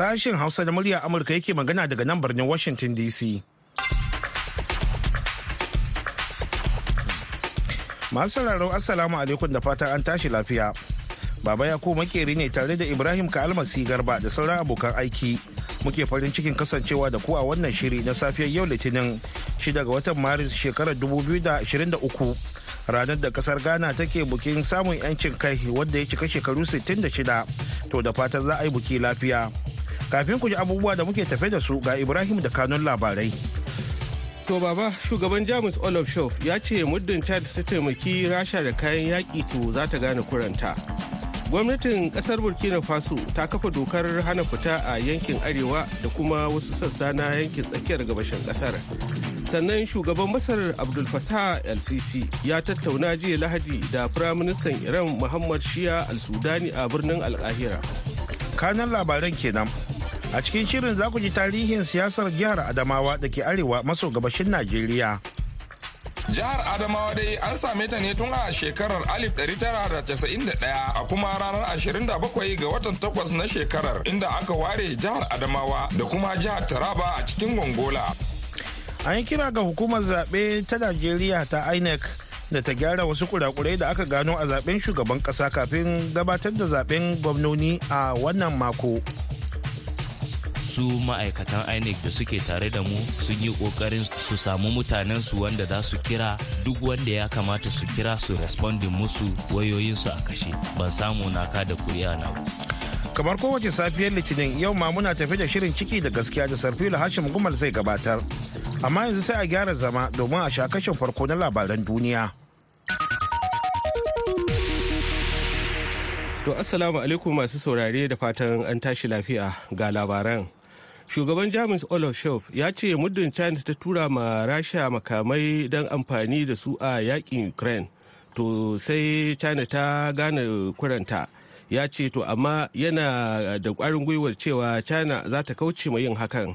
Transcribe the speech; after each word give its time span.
Sashen 0.00 0.32
Hausa 0.36 0.64
da 0.64 0.72
murya 0.72 1.02
Amurka 1.04 1.34
yake 1.34 1.54
magana 1.54 1.86
daga 1.86 2.04
nan 2.06 2.20
birnin 2.22 2.46
Washington 2.48 2.94
DC. 2.96 3.42
Masu 8.10 8.40
sauraro 8.40 8.72
Assalamu 8.72 9.20
alaikum 9.20 9.52
da 9.52 9.60
fatan 9.60 9.92
an 9.94 10.02
tashi 10.02 10.30
lafiya. 10.32 10.72
Baba 11.44 11.66
ya 11.66 11.76
ko 11.76 11.92
makeri 11.94 12.32
ne 12.34 12.48
tare 12.48 12.76
da 12.80 12.84
Ibrahim 12.88 13.28
Ka'almasi 13.28 13.84
Garba 13.84 14.16
da 14.24 14.30
sauran 14.32 14.64
abokan 14.64 14.96
aiki. 14.96 15.36
Muke 15.84 16.08
farin 16.08 16.32
cikin 16.32 16.56
kasancewa 16.56 17.12
da 17.12 17.18
ku 17.20 17.36
a 17.36 17.44
wannan 17.44 17.68
shiri 17.72 18.00
na 18.00 18.12
safiyar 18.16 18.48
yau 18.48 18.64
Litinin 18.64 19.20
6 19.60 19.72
ga 19.76 19.84
watan 19.84 20.16
Maris 20.16 20.56
shekarar 20.56 20.96
2023. 20.96 22.32
ranar 22.88 23.20
da 23.20 23.28
ƙasar 23.30 23.60
ghana 23.62 23.92
take 23.94 24.24
bukin 24.24 24.64
samun 24.64 24.96
'yancin 24.96 25.36
kai 25.38 25.60
wadda 25.68 25.98
ya 26.00 26.06
cika 26.08 26.24
shekaru 26.26 26.64
66 26.64 27.46
to 27.92 28.02
da 28.02 28.10
fatan 28.16 28.46
za 28.48 28.56
a 28.58 28.64
yi 28.64 28.70
buki 28.72 28.98
lafiya 28.98 29.52
kafin 30.10 30.38
ku 30.40 30.48
ji 30.50 30.56
abubuwa 30.56 30.96
da 30.96 31.04
muke 31.04 31.24
tafe 31.24 31.50
da 31.50 31.60
su 31.60 31.80
ga 31.80 31.94
ibrahim 31.96 32.40
da 32.42 32.48
kanun 32.50 32.82
labarai. 32.82 33.30
To 34.50 34.58
baba 34.58 34.90
shugaban 34.98 35.46
jamus 35.46 35.78
olaf 35.78 36.08
show 36.10 36.32
ya 36.42 36.58
ce 36.58 36.82
muddin 36.82 37.22
chad 37.22 37.44
ta 37.54 37.62
taimaki 37.62 38.26
rasha 38.26 38.64
da 38.64 38.72
kayan 38.72 39.14
yaƙi 39.22 39.46
to 39.46 39.70
za 39.72 39.86
ta 39.86 39.98
gane 39.98 40.22
kuranta. 40.26 40.74
Gwamnatin 41.50 42.10
ƙasar 42.10 42.42
burkina 42.42 42.82
faso 42.82 43.14
ta 43.34 43.46
kafa 43.46 43.70
dokar 43.70 44.06
hana 44.22 44.42
fita 44.42 44.82
a 44.90 44.98
yankin 44.98 45.38
arewa 45.46 45.86
da 46.02 46.08
kuma 46.10 46.50
wasu 46.50 46.74
sassa 46.74 47.14
na 47.14 47.30
yankin 47.38 47.62
tsakiyar 47.64 48.02
gabashin 48.02 48.42
ƙasar 48.42 48.74
sannan 49.46 49.86
shugaban 49.86 50.30
masar 50.34 50.74
abdul 50.78 51.06
fattah 51.06 51.58
el-sisi 51.66 52.26
ya 52.46 52.58
tattauna 52.62 53.14
jiya 53.18 53.38
lahadi 53.38 53.78
da 53.90 54.06
firaministan 54.08 54.78
iran 54.82 55.14
muhammad 55.18 55.58
shia 55.62 56.06
al-sudani 56.10 56.70
a 56.74 56.86
birnin 56.88 57.22
alkahira 57.22 57.78
kanan 58.58 58.90
labaran 58.94 59.34
kenan. 59.34 59.66
A 60.34 60.42
cikin 60.42 60.66
shirin 60.66 60.94
za 60.94 61.10
ku 61.10 61.18
ji 61.20 61.30
tarihin 61.30 61.84
siyasar 61.84 62.30
jihar 62.30 62.60
adamawa 62.60 63.18
da 63.18 63.28
ke 63.28 63.42
arewa 63.42 63.82
maso 63.82 64.10
gabashin 64.10 64.48
najeriya 64.50 65.18
Jihar 66.30 66.62
Adamawa 66.62 67.10
dai 67.16 67.34
an 67.42 67.56
same 67.56 67.88
ta 67.88 67.98
ne 67.98 68.14
tun 68.14 68.30
a 68.30 68.52
shekarar 68.52 69.02
1991 69.18 70.62
a 70.94 71.02
kuma 71.08 71.26
ranar 71.40 71.66
27 71.74 72.06
ga 72.06 72.66
watan 72.70 72.94
8 72.94 73.34
na 73.34 73.46
shekarar 73.48 74.02
inda 74.06 74.28
aka 74.38 74.52
ware 74.54 74.94
jihar 74.94 75.26
Adamawa 75.30 75.88
da 75.98 76.04
kuma 76.04 76.36
jihar 76.36 76.62
Taraba 76.68 77.18
a 77.18 77.26
cikin 77.26 77.56
Gongola. 77.58 78.14
an 79.06 79.18
yi 79.18 79.24
kira 79.24 79.50
ga 79.50 79.60
hukumar 79.60 80.02
zaɓe 80.02 80.62
ta 80.68 80.76
najeriya 80.78 81.46
ta 81.48 81.72
inec 81.74 82.00
da 82.52 82.60
ta 82.62 82.72
gyara 82.74 83.04
wasu 83.04 83.26
kurakurai 83.26 83.76
da 83.78 83.88
aka 83.90 84.04
gano 84.04 84.36
a 84.36 84.44
zaɓen 84.46 84.78
shugaban 84.80 85.18
ƙasa 85.22 85.50
kafin 85.50 86.12
gabatar 86.14 86.52
da 86.52 86.66
zaɓen 86.66 87.16
gwamnoni 87.22 87.80
a 87.90 88.14
wannan 88.14 88.54
mako 88.58 89.00
su 90.70 90.82
ma'aikatan 91.06 91.66
inec 91.76 91.96
da 92.04 92.10
suke 92.10 92.38
tare 92.46 92.70
da 92.70 92.82
mu 92.82 92.96
sun 93.26 93.34
yi 93.42 93.50
ƙoƙarin 93.58 94.04
su 94.06 94.36
samu 94.36 94.70
mutanen 94.70 95.20
su 95.22 95.36
wanda 95.42 95.66
za 95.66 95.82
su 95.82 95.96
kira 95.98 96.38
duk 96.64 96.78
wanda 96.80 97.10
ya 97.10 97.28
kamata 97.28 97.68
su 97.70 97.86
kira 97.96 98.14
su 98.18 98.36
respondin 98.36 98.90
musu 98.90 99.26
wayoyinsu 99.50 100.06
a 100.08 100.20
kashe. 100.22 100.54
Ban 100.78 100.92
samu 100.92 101.26
naka 101.34 101.64
da 101.64 101.74
kuri'a 101.74 102.14
na 102.18 102.30
kamar 103.14 103.36
kowace 103.36 103.70
safiyar 103.74 104.12
litinin 104.14 104.58
yau 104.60 104.72
ma 104.74 104.90
muna 104.92 105.14
tafi 105.14 105.36
da 105.36 105.46
shirin 105.48 105.74
ciki 105.74 106.00
da 106.00 106.08
gaskiya 106.10 106.46
da 106.48 106.54
sarfila 106.56 106.98
hashim 106.98 107.26
gumal 107.34 107.52
zai 107.56 107.70
gabatar. 107.74 108.22
Amma 108.84 109.10
yanzu 109.10 109.22
sai 109.22 109.42
a 109.42 109.46
gyara 109.46 109.74
zama 109.74 110.08
domin 110.14 110.46
a 110.46 110.50
sha 110.50 110.68
kashin 110.68 110.94
farko 110.94 111.26
na 111.26 111.34
labaran 111.34 111.82
duniya. 111.84 112.30
To 116.44 116.54
assalamu 116.54 117.02
alaikum 117.02 117.34
masu 117.36 117.58
saurare 117.58 118.08
da 118.08 118.16
fatan 118.16 118.64
an 118.64 118.80
tashi 118.80 119.08
lafiya 119.08 119.52
ga 119.74 119.90
labaran. 119.90 120.46
Shugaban 121.10 121.50
jamus 121.50 121.82
olaf 121.90 122.16
scholz 122.16 122.42
ya 122.54 122.70
ce 122.72 122.94
muddin 122.94 123.32
china 123.32 123.58
ta 123.64 123.74
tura 123.74 124.08
ma 124.08 124.46
rasha 124.46 124.90
makamai 124.90 125.68
don 125.68 125.86
amfani 125.90 126.46
da 126.46 126.54
su 126.56 126.76
a 126.80 127.02
yaƙin 127.02 127.48
ukraine 127.50 127.88
to 128.34 128.78
sai 128.78 129.34
china 129.34 129.66
ta 129.66 130.12
gane 130.12 130.72
kuranta. 130.78 131.26
Ya 131.70 131.86
ce 131.88 132.10
to 132.10 132.22
amma 132.24 132.68
yana 132.74 133.58
da 133.58 133.72
kwarin 133.72 134.04
gwiwar 134.06 134.34
cewa 134.38 134.82
china 134.82 135.22
za 135.28 135.42
ta 135.42 135.54
kauce 135.54 135.90
ma 135.90 135.98
yin 135.98 136.14
hakan. 136.16 136.54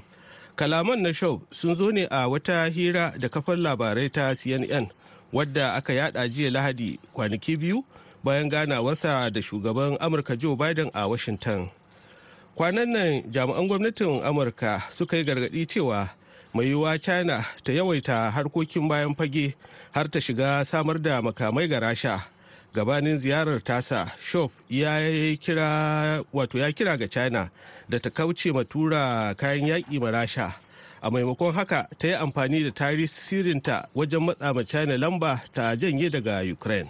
Kalaman 0.56 1.02
na 1.02 1.12
show 1.12 1.42
sun 1.52 1.76
zo 1.76 1.92
ne 1.92 2.08
a 2.12 2.28
wata 2.30 2.70
hira 2.72 3.14
da 3.20 3.28
kafar 3.30 3.58
labarai 3.58 4.10
ta 4.12 4.32
cnn 4.36 4.88
wadda 5.34 5.74
aka 5.76 5.94
yada 5.94 6.28
jiya 6.30 6.52
lahadi 6.52 7.00
kwanaki 7.14 7.58
biyu 7.58 7.84
bayan 8.24 8.50
ganawarsa 8.50 9.30
da 9.32 9.42
shugaban 9.42 9.98
amurka 10.00 10.36
joe 10.40 10.56
biden 10.56 10.90
a 10.94 11.08
washington. 11.08 11.70
Kwanan 12.56 12.88
nan 12.92 13.24
jami'an 13.32 13.68
gwamnatin 13.68 14.24
amurka 14.24 14.82
suka 14.90 15.18
yi 15.18 15.24
gargaɗi 15.24 15.68
cewa 15.68 16.10
mai 16.54 16.66
yiwuwa 16.72 16.98
china 17.00 17.44
ta 17.64 17.72
yawaita 17.74 18.32
harkokin 18.32 18.88
bayan 18.88 19.16
fage 19.16 19.56
har 19.92 20.08
ta 20.08 20.20
shiga 20.20 20.64
samar 20.66 20.98
da 21.02 21.22
makamai 21.22 21.68
ga 21.70 21.80
rasha. 21.80 22.24
Gabanin 22.74 23.18
ziyarar 23.18 23.60
tasa 23.64 24.12
shop 24.24 24.52
ya 24.70 25.00
kira 25.36 26.24
wato 26.34 26.58
ya 26.58 26.72
kira 26.72 26.98
ga 26.98 27.08
china 27.08 27.50
da 27.90 28.00
ta 28.00 28.10
kauce 28.10 28.52
ma 28.54 28.64
tura 28.64 29.36
kayan 29.38 29.68
yaƙi 29.68 30.00
ma 30.00 30.12
rasha. 30.12 30.56
A 31.02 31.12
maimakon 31.12 31.54
haka 31.54 31.88
ta 32.00 32.08
yi 32.08 32.14
amfani 32.16 32.64
da 32.64 32.72
tasirinta 32.72 33.88
wajen 33.96 34.24
matsa 34.24 34.54
ma 34.56 34.64
china 34.64 34.98
lamba 34.98 35.42
ta 35.54 35.76
janye 35.76 36.10
daga 36.10 36.40
ukraine. 36.52 36.88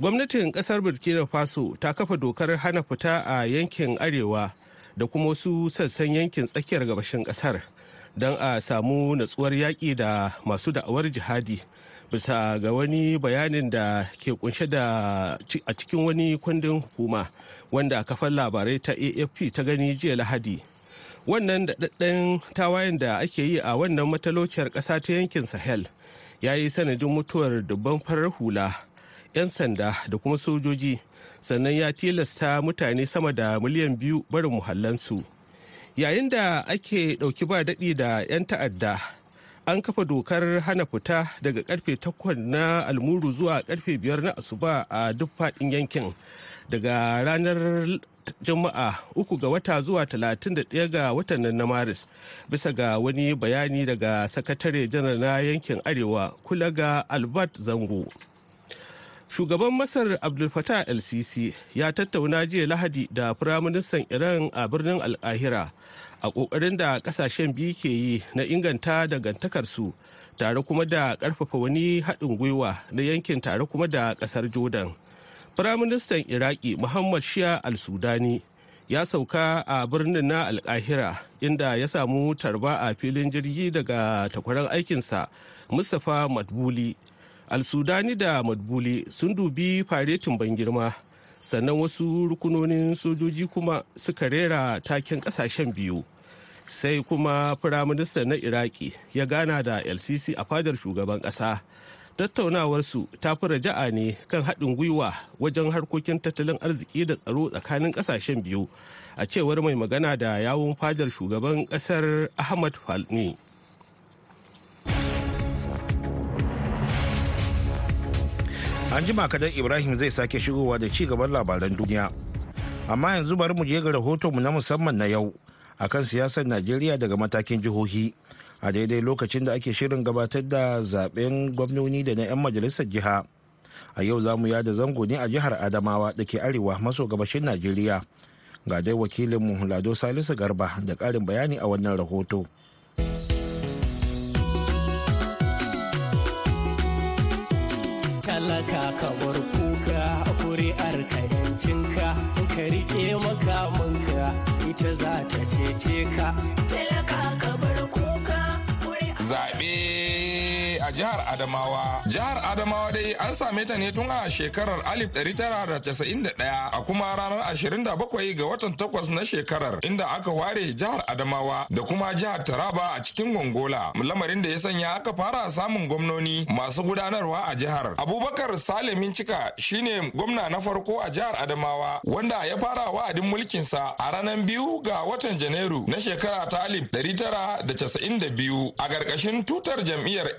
Gwamnatin 0.00 0.48
ƙasar 0.52 0.80
burkina 0.80 1.26
faso 1.28 1.76
ta 1.80 1.92
kafa 1.92 2.16
dokar 2.16 2.56
hana 2.56 2.82
fita 2.82 3.20
a 3.26 3.44
yankin 3.44 3.98
arewa 4.00 4.50
da 4.96 5.06
kuma 5.06 5.28
wasu 5.28 5.68
sassan 5.70 6.14
yankin 6.16 6.46
tsakiyar 6.48 6.86
gabashin 6.88 7.20
ƙasar 7.24 7.60
don 8.16 8.32
a 8.40 8.60
samu 8.60 9.12
natsuwar 9.16 9.52
yaƙi 9.52 9.94
da 9.96 10.32
masu 10.44 10.72
da'awar 10.72 11.10
jihadi 11.12 11.60
bisa 12.10 12.56
ga 12.62 12.72
wani 12.72 13.18
bayanin 13.18 13.68
da 13.70 14.08
ke 14.16 14.32
kunshe 14.32 14.66
da 14.70 15.36
a 15.66 15.74
cikin 15.74 16.04
wani 16.06 16.38
kundin 16.38 16.80
hukuma 16.80 17.28
wanda 17.70 18.02
kafar 18.04 18.30
labarai 18.32 18.80
ta 18.80 18.92
afp 18.96 19.52
ta 19.52 19.62
gani 19.62 19.94
jiya 19.94 20.16
lahadi. 20.16 20.62
Wannan 21.26 21.66
daɗaɗɗen 21.68 22.40
tawayen 22.54 22.98
da 22.98 23.18
ake 23.18 23.42
yi 23.44 23.58
a 23.60 23.76
wannan 23.76 24.08
matalociyar 24.08 24.70
ƙasa 24.72 24.96
ta 25.00 25.12
yankin 25.12 25.46
sahel 25.46 25.84
ya 26.40 26.54
yi 26.54 26.70
sanadin 26.70 27.12
mutuwar 27.12 27.60
dubban 27.62 28.00
farar 28.00 28.30
hula 28.32 28.74
'yan 29.34 29.48
sanda 29.48 29.94
da 30.08 30.18
kuma 30.18 30.38
sojoji 30.38 30.98
sannan 31.40 31.72
ya 31.72 31.92
tilasta 31.92 32.62
mutane 32.62 33.06
sama 33.06 33.32
da 33.32 33.60
miliyan 33.60 33.96
biyu 33.96 34.24
barin 34.30 34.52
muhallansu. 34.52 35.22
Yayin 35.96 36.28
da 36.28 36.60
ake 36.66 37.16
ɗauki 37.20 37.46
ba 37.46 37.64
daɗi 37.64 37.94
da 37.96 38.20
'yan 38.28 38.44
ta'adda 38.46 39.00
an 39.66 39.82
kafa 39.82 40.04
dokar 40.04 40.60
hana 40.60 40.86
fita 40.86 41.30
daga 41.42 41.62
ƙarfe 41.62 41.96
8 41.96 42.34
na 42.38 42.82
almuru 42.86 43.32
zuwa 43.32 43.62
ƙarfe 43.62 43.98
5 43.98 44.20
na 44.22 44.30
asuba 44.36 44.86
a 44.90 45.12
duk 45.12 45.30
faɗin 45.38 45.72
yankin. 45.72 46.14
Daga 46.70 47.22
ranar 47.24 47.86
juma'a 48.42 48.94
uku 49.16 49.36
ga 49.38 49.48
wata 49.48 49.82
zuwa 49.82 50.04
31 50.06 50.88
ga 50.88 51.12
watan 51.12 51.54
na 51.56 51.66
maris 51.66 52.06
bisa 52.48 52.72
ga 52.72 52.98
wani 52.98 53.34
bayani 53.34 53.86
daga 53.86 54.28
sakatare 54.28 54.88
janar 54.88 55.18
na 55.18 55.38
yankin 55.38 55.80
arewa 55.84 56.34
kula 56.44 56.70
ga 56.70 57.04
albert 57.08 57.58
zango. 57.58 58.06
Shugaban 59.30 59.70
masar 59.70 60.18
abdul 60.22 60.50
fatah 60.50 60.82
el-sisi 60.90 61.54
ya 61.74 61.92
tattauna 61.94 62.42
jiya 62.46 62.66
lahadi 62.66 63.06
da 63.14 63.30
firaministan 63.34 64.02
iran 64.10 64.50
a 64.52 64.66
birnin 64.68 64.98
al'ahira 65.00 65.70
a 66.22 66.28
ƙoƙarin 66.30 66.76
da 66.76 66.98
ƙasashen 67.00 67.54
biyu 67.54 67.74
ke 67.74 67.88
yi 67.88 68.22
na 68.34 68.42
inganta 68.42 69.06
dangantakarsu 69.06 69.92
tare 70.36 70.62
kuma 70.62 70.84
da 70.84 71.14
ƙarfafa 71.16 71.58
wani 71.58 72.02
haɗin 72.02 72.36
gwiwa 72.38 72.76
na 72.90 73.02
yankin 73.02 73.40
tare 73.40 73.64
kuma 73.66 73.86
da 73.88 74.14
ƙasar 74.14 74.50
jordan. 74.50 74.92
Firaministan 75.56 76.24
iraki 76.28 76.76
muhammad 76.76 77.22
shia 77.22 77.60
al-sudani 77.62 78.42
ya 78.88 79.06
sauka 79.06 79.62
a 79.66 79.86
birnin 79.86 80.26
na 80.26 80.50
alkahira 80.50 81.22
inda 81.40 81.76
ya 81.78 81.86
samu 81.88 82.34
tarba 82.34 82.82
a 82.82 82.94
filin 82.98 83.30
jirgi 83.30 83.70
daga 83.70 84.26
takwaran 84.28 84.66
aikinsa 84.74 85.28
mustapha 85.70 86.26
madbuli 86.28 86.96
al-sudani 87.50 88.14
da 88.14 88.42
madbuli 88.42 89.04
sun 89.10 89.34
dubi 89.34 89.82
faretin 89.84 90.38
ban 90.38 90.54
girma 90.56 90.94
sannan 91.40 91.74
wasu 91.80 92.28
rukunonin 92.30 92.94
sojoji 92.94 93.46
kuma 93.50 93.82
suka 93.96 94.28
rera 94.28 94.80
taken 94.80 95.20
ƙasashen 95.20 95.72
biyu. 95.74 96.04
Sai 96.70 97.02
kuma 97.02 97.56
firaministan 97.58 98.28
na 98.30 98.36
iraki 98.38 98.94
ya 99.12 99.26
gana 99.26 99.62
da 99.62 99.80
lcc 99.82 100.38
a 100.38 100.44
fadar 100.46 100.76
shugaban 100.78 101.18
kasa 101.18 101.58
tattaunawarsu 102.16 103.08
ta 103.20 103.34
fi 103.34 103.46
raja'a 103.58 103.90
ne 103.90 104.14
kan 104.30 104.42
haɗin 104.46 104.76
gwiwa 104.78 105.10
wajen 105.40 105.72
harkokin 105.74 106.20
tattalin 106.22 106.58
arziki 106.62 107.02
da 107.06 107.16
tsaro 107.16 107.50
tsakanin 107.50 107.90
ƙasashen 107.92 108.42
biyu 108.42 108.68
a 109.16 109.26
cewar 109.26 109.58
mai 109.62 109.74
magana 109.74 110.14
da 110.16 110.38
yawun 110.38 110.76
fadar 110.78 111.10
shugaban 111.10 111.66
ƙasar 111.66 112.28
ahmad 112.38 112.78
falni. 112.86 113.34
An 118.90 119.06
jima 119.06 119.30
kadan 119.30 119.54
ibrahim 119.54 119.94
zai 119.94 120.10
sake 120.10 120.40
shigowa 120.42 120.74
da 120.78 120.90
ci 120.90 121.06
gaban 121.06 121.30
labaran 121.30 121.70
duniya. 121.78 122.10
Amma 122.90 123.14
yanzu 123.22 123.36
bari 123.38 123.54
mu 123.54 123.62
je 123.64 123.78
ga 123.80 123.92
rahotonmu 123.94 124.42
na 124.42 124.50
musamman 124.50 124.96
na 124.98 125.06
yau 125.06 125.30
akan 125.78 126.02
siyasar 126.02 126.42
najeriya 126.42 126.98
daga 126.98 127.14
matakin 127.16 127.62
jihohi. 127.62 128.10
A 128.60 128.72
daidai 128.74 128.98
lokacin 129.00 129.44
da 129.46 129.52
ake 129.54 129.70
shirin 129.72 130.02
gabatar 130.04 130.42
da 130.42 130.82
zaɓen 130.82 131.54
gwamnoni 131.54 132.02
da 132.02 132.14
na 132.18 132.24
'yan 132.34 132.42
majalisar 132.42 132.82
jiha. 132.90 133.22
A 133.94 134.02
yau 134.02 134.18
za 134.20 134.34
mu 134.36 134.46
yada 134.50 134.74
zango 134.74 135.06
ne 135.06 135.16
a 135.22 135.28
jihar 135.30 135.54
adamawa 135.54 136.10
da 136.12 136.24
ke 136.26 136.42
arewa 136.42 136.74
maso 136.82 137.06
gabashin 137.06 137.44
najeriya. 137.46 138.02
Ga 138.66 138.82
dai 138.82 138.92
wakilinmu 138.94 139.70
lado 139.70 139.94
salisu 139.94 140.34
garba 140.34 140.82
da 140.82 140.94
ƙarin 140.98 141.22
bayani 141.24 141.56
a 141.62 141.66
wannan 141.70 141.94
rahoto. 141.96 142.42
Ka 151.60 151.68
yancinka 151.68 152.14
ka 152.56 152.62
riƙe 152.72 153.16
makamanka 153.20 154.32
ita 154.70 154.94
za 154.94 155.24
ta 155.28 155.44
cece 155.44 156.04
ka. 156.16 156.32
Talaka 156.68 157.36
ka 157.38 157.52
bar 157.60 157.88
kuka 157.92 158.60
zaɓe 159.28 159.72
a 159.96 159.99
jihar 161.10 161.24
Adamawa. 161.26 162.02
Jihar 162.06 162.38
Adamawa 162.42 162.92
dai 162.92 163.14
an 163.18 163.32
same 163.32 163.64
ta 163.64 163.76
ne 163.76 163.90
tun 163.90 164.10
a 164.10 164.28
shekarar 164.30 164.80
1991 164.84 166.70
a 166.72 166.82
kuma 166.84 167.04
ranar 167.16 167.54
27 167.54 168.34
ga 168.36 168.44
watan 168.46 168.74
takwas 168.76 169.08
na 169.10 169.22
shekarar 169.24 169.78
inda 169.82 170.06
aka 170.10 170.30
ware 170.30 170.72
jihar 170.74 171.02
Adamawa 171.08 171.66
da 171.70 171.82
kuma 171.82 172.14
jihar 172.14 172.44
Taraba 172.44 172.94
a 172.96 173.00
cikin 173.00 173.34
Gongola. 173.34 173.92
Lamarin 173.94 174.42
da 174.42 174.48
ya 174.50 174.58
sanya 174.58 174.94
aka 174.96 175.12
fara 175.12 175.50
samun 175.50 175.88
gwamnoni 175.88 176.46
masu 176.48 176.82
gudanarwa 176.82 177.44
a 177.48 177.54
jihar. 177.56 177.94
Abubakar 177.96 178.56
Salimin 178.56 179.12
Cika 179.12 179.52
shine 179.58 180.10
gwamna 180.14 180.48
na 180.50 180.60
farko 180.60 181.00
a 181.04 181.10
jihar 181.10 181.34
Adamawa 181.36 182.00
wanda 182.04 182.44
ya 182.46 182.56
fara 182.58 182.90
wa'adin 182.90 183.24
mulkinsa 183.24 183.94
a 183.98 184.10
ranar 184.12 184.36
biyu 184.46 184.80
ga 184.82 185.02
watan 185.04 185.38
Janairu 185.38 185.84
na 185.88 186.00
shekara 186.00 186.46
ta 186.48 186.66
1992 186.68 188.72
a 188.78 188.88
ƙarƙashin 188.88 189.44
tutar 189.44 189.82
jam'iyyar 189.84 190.38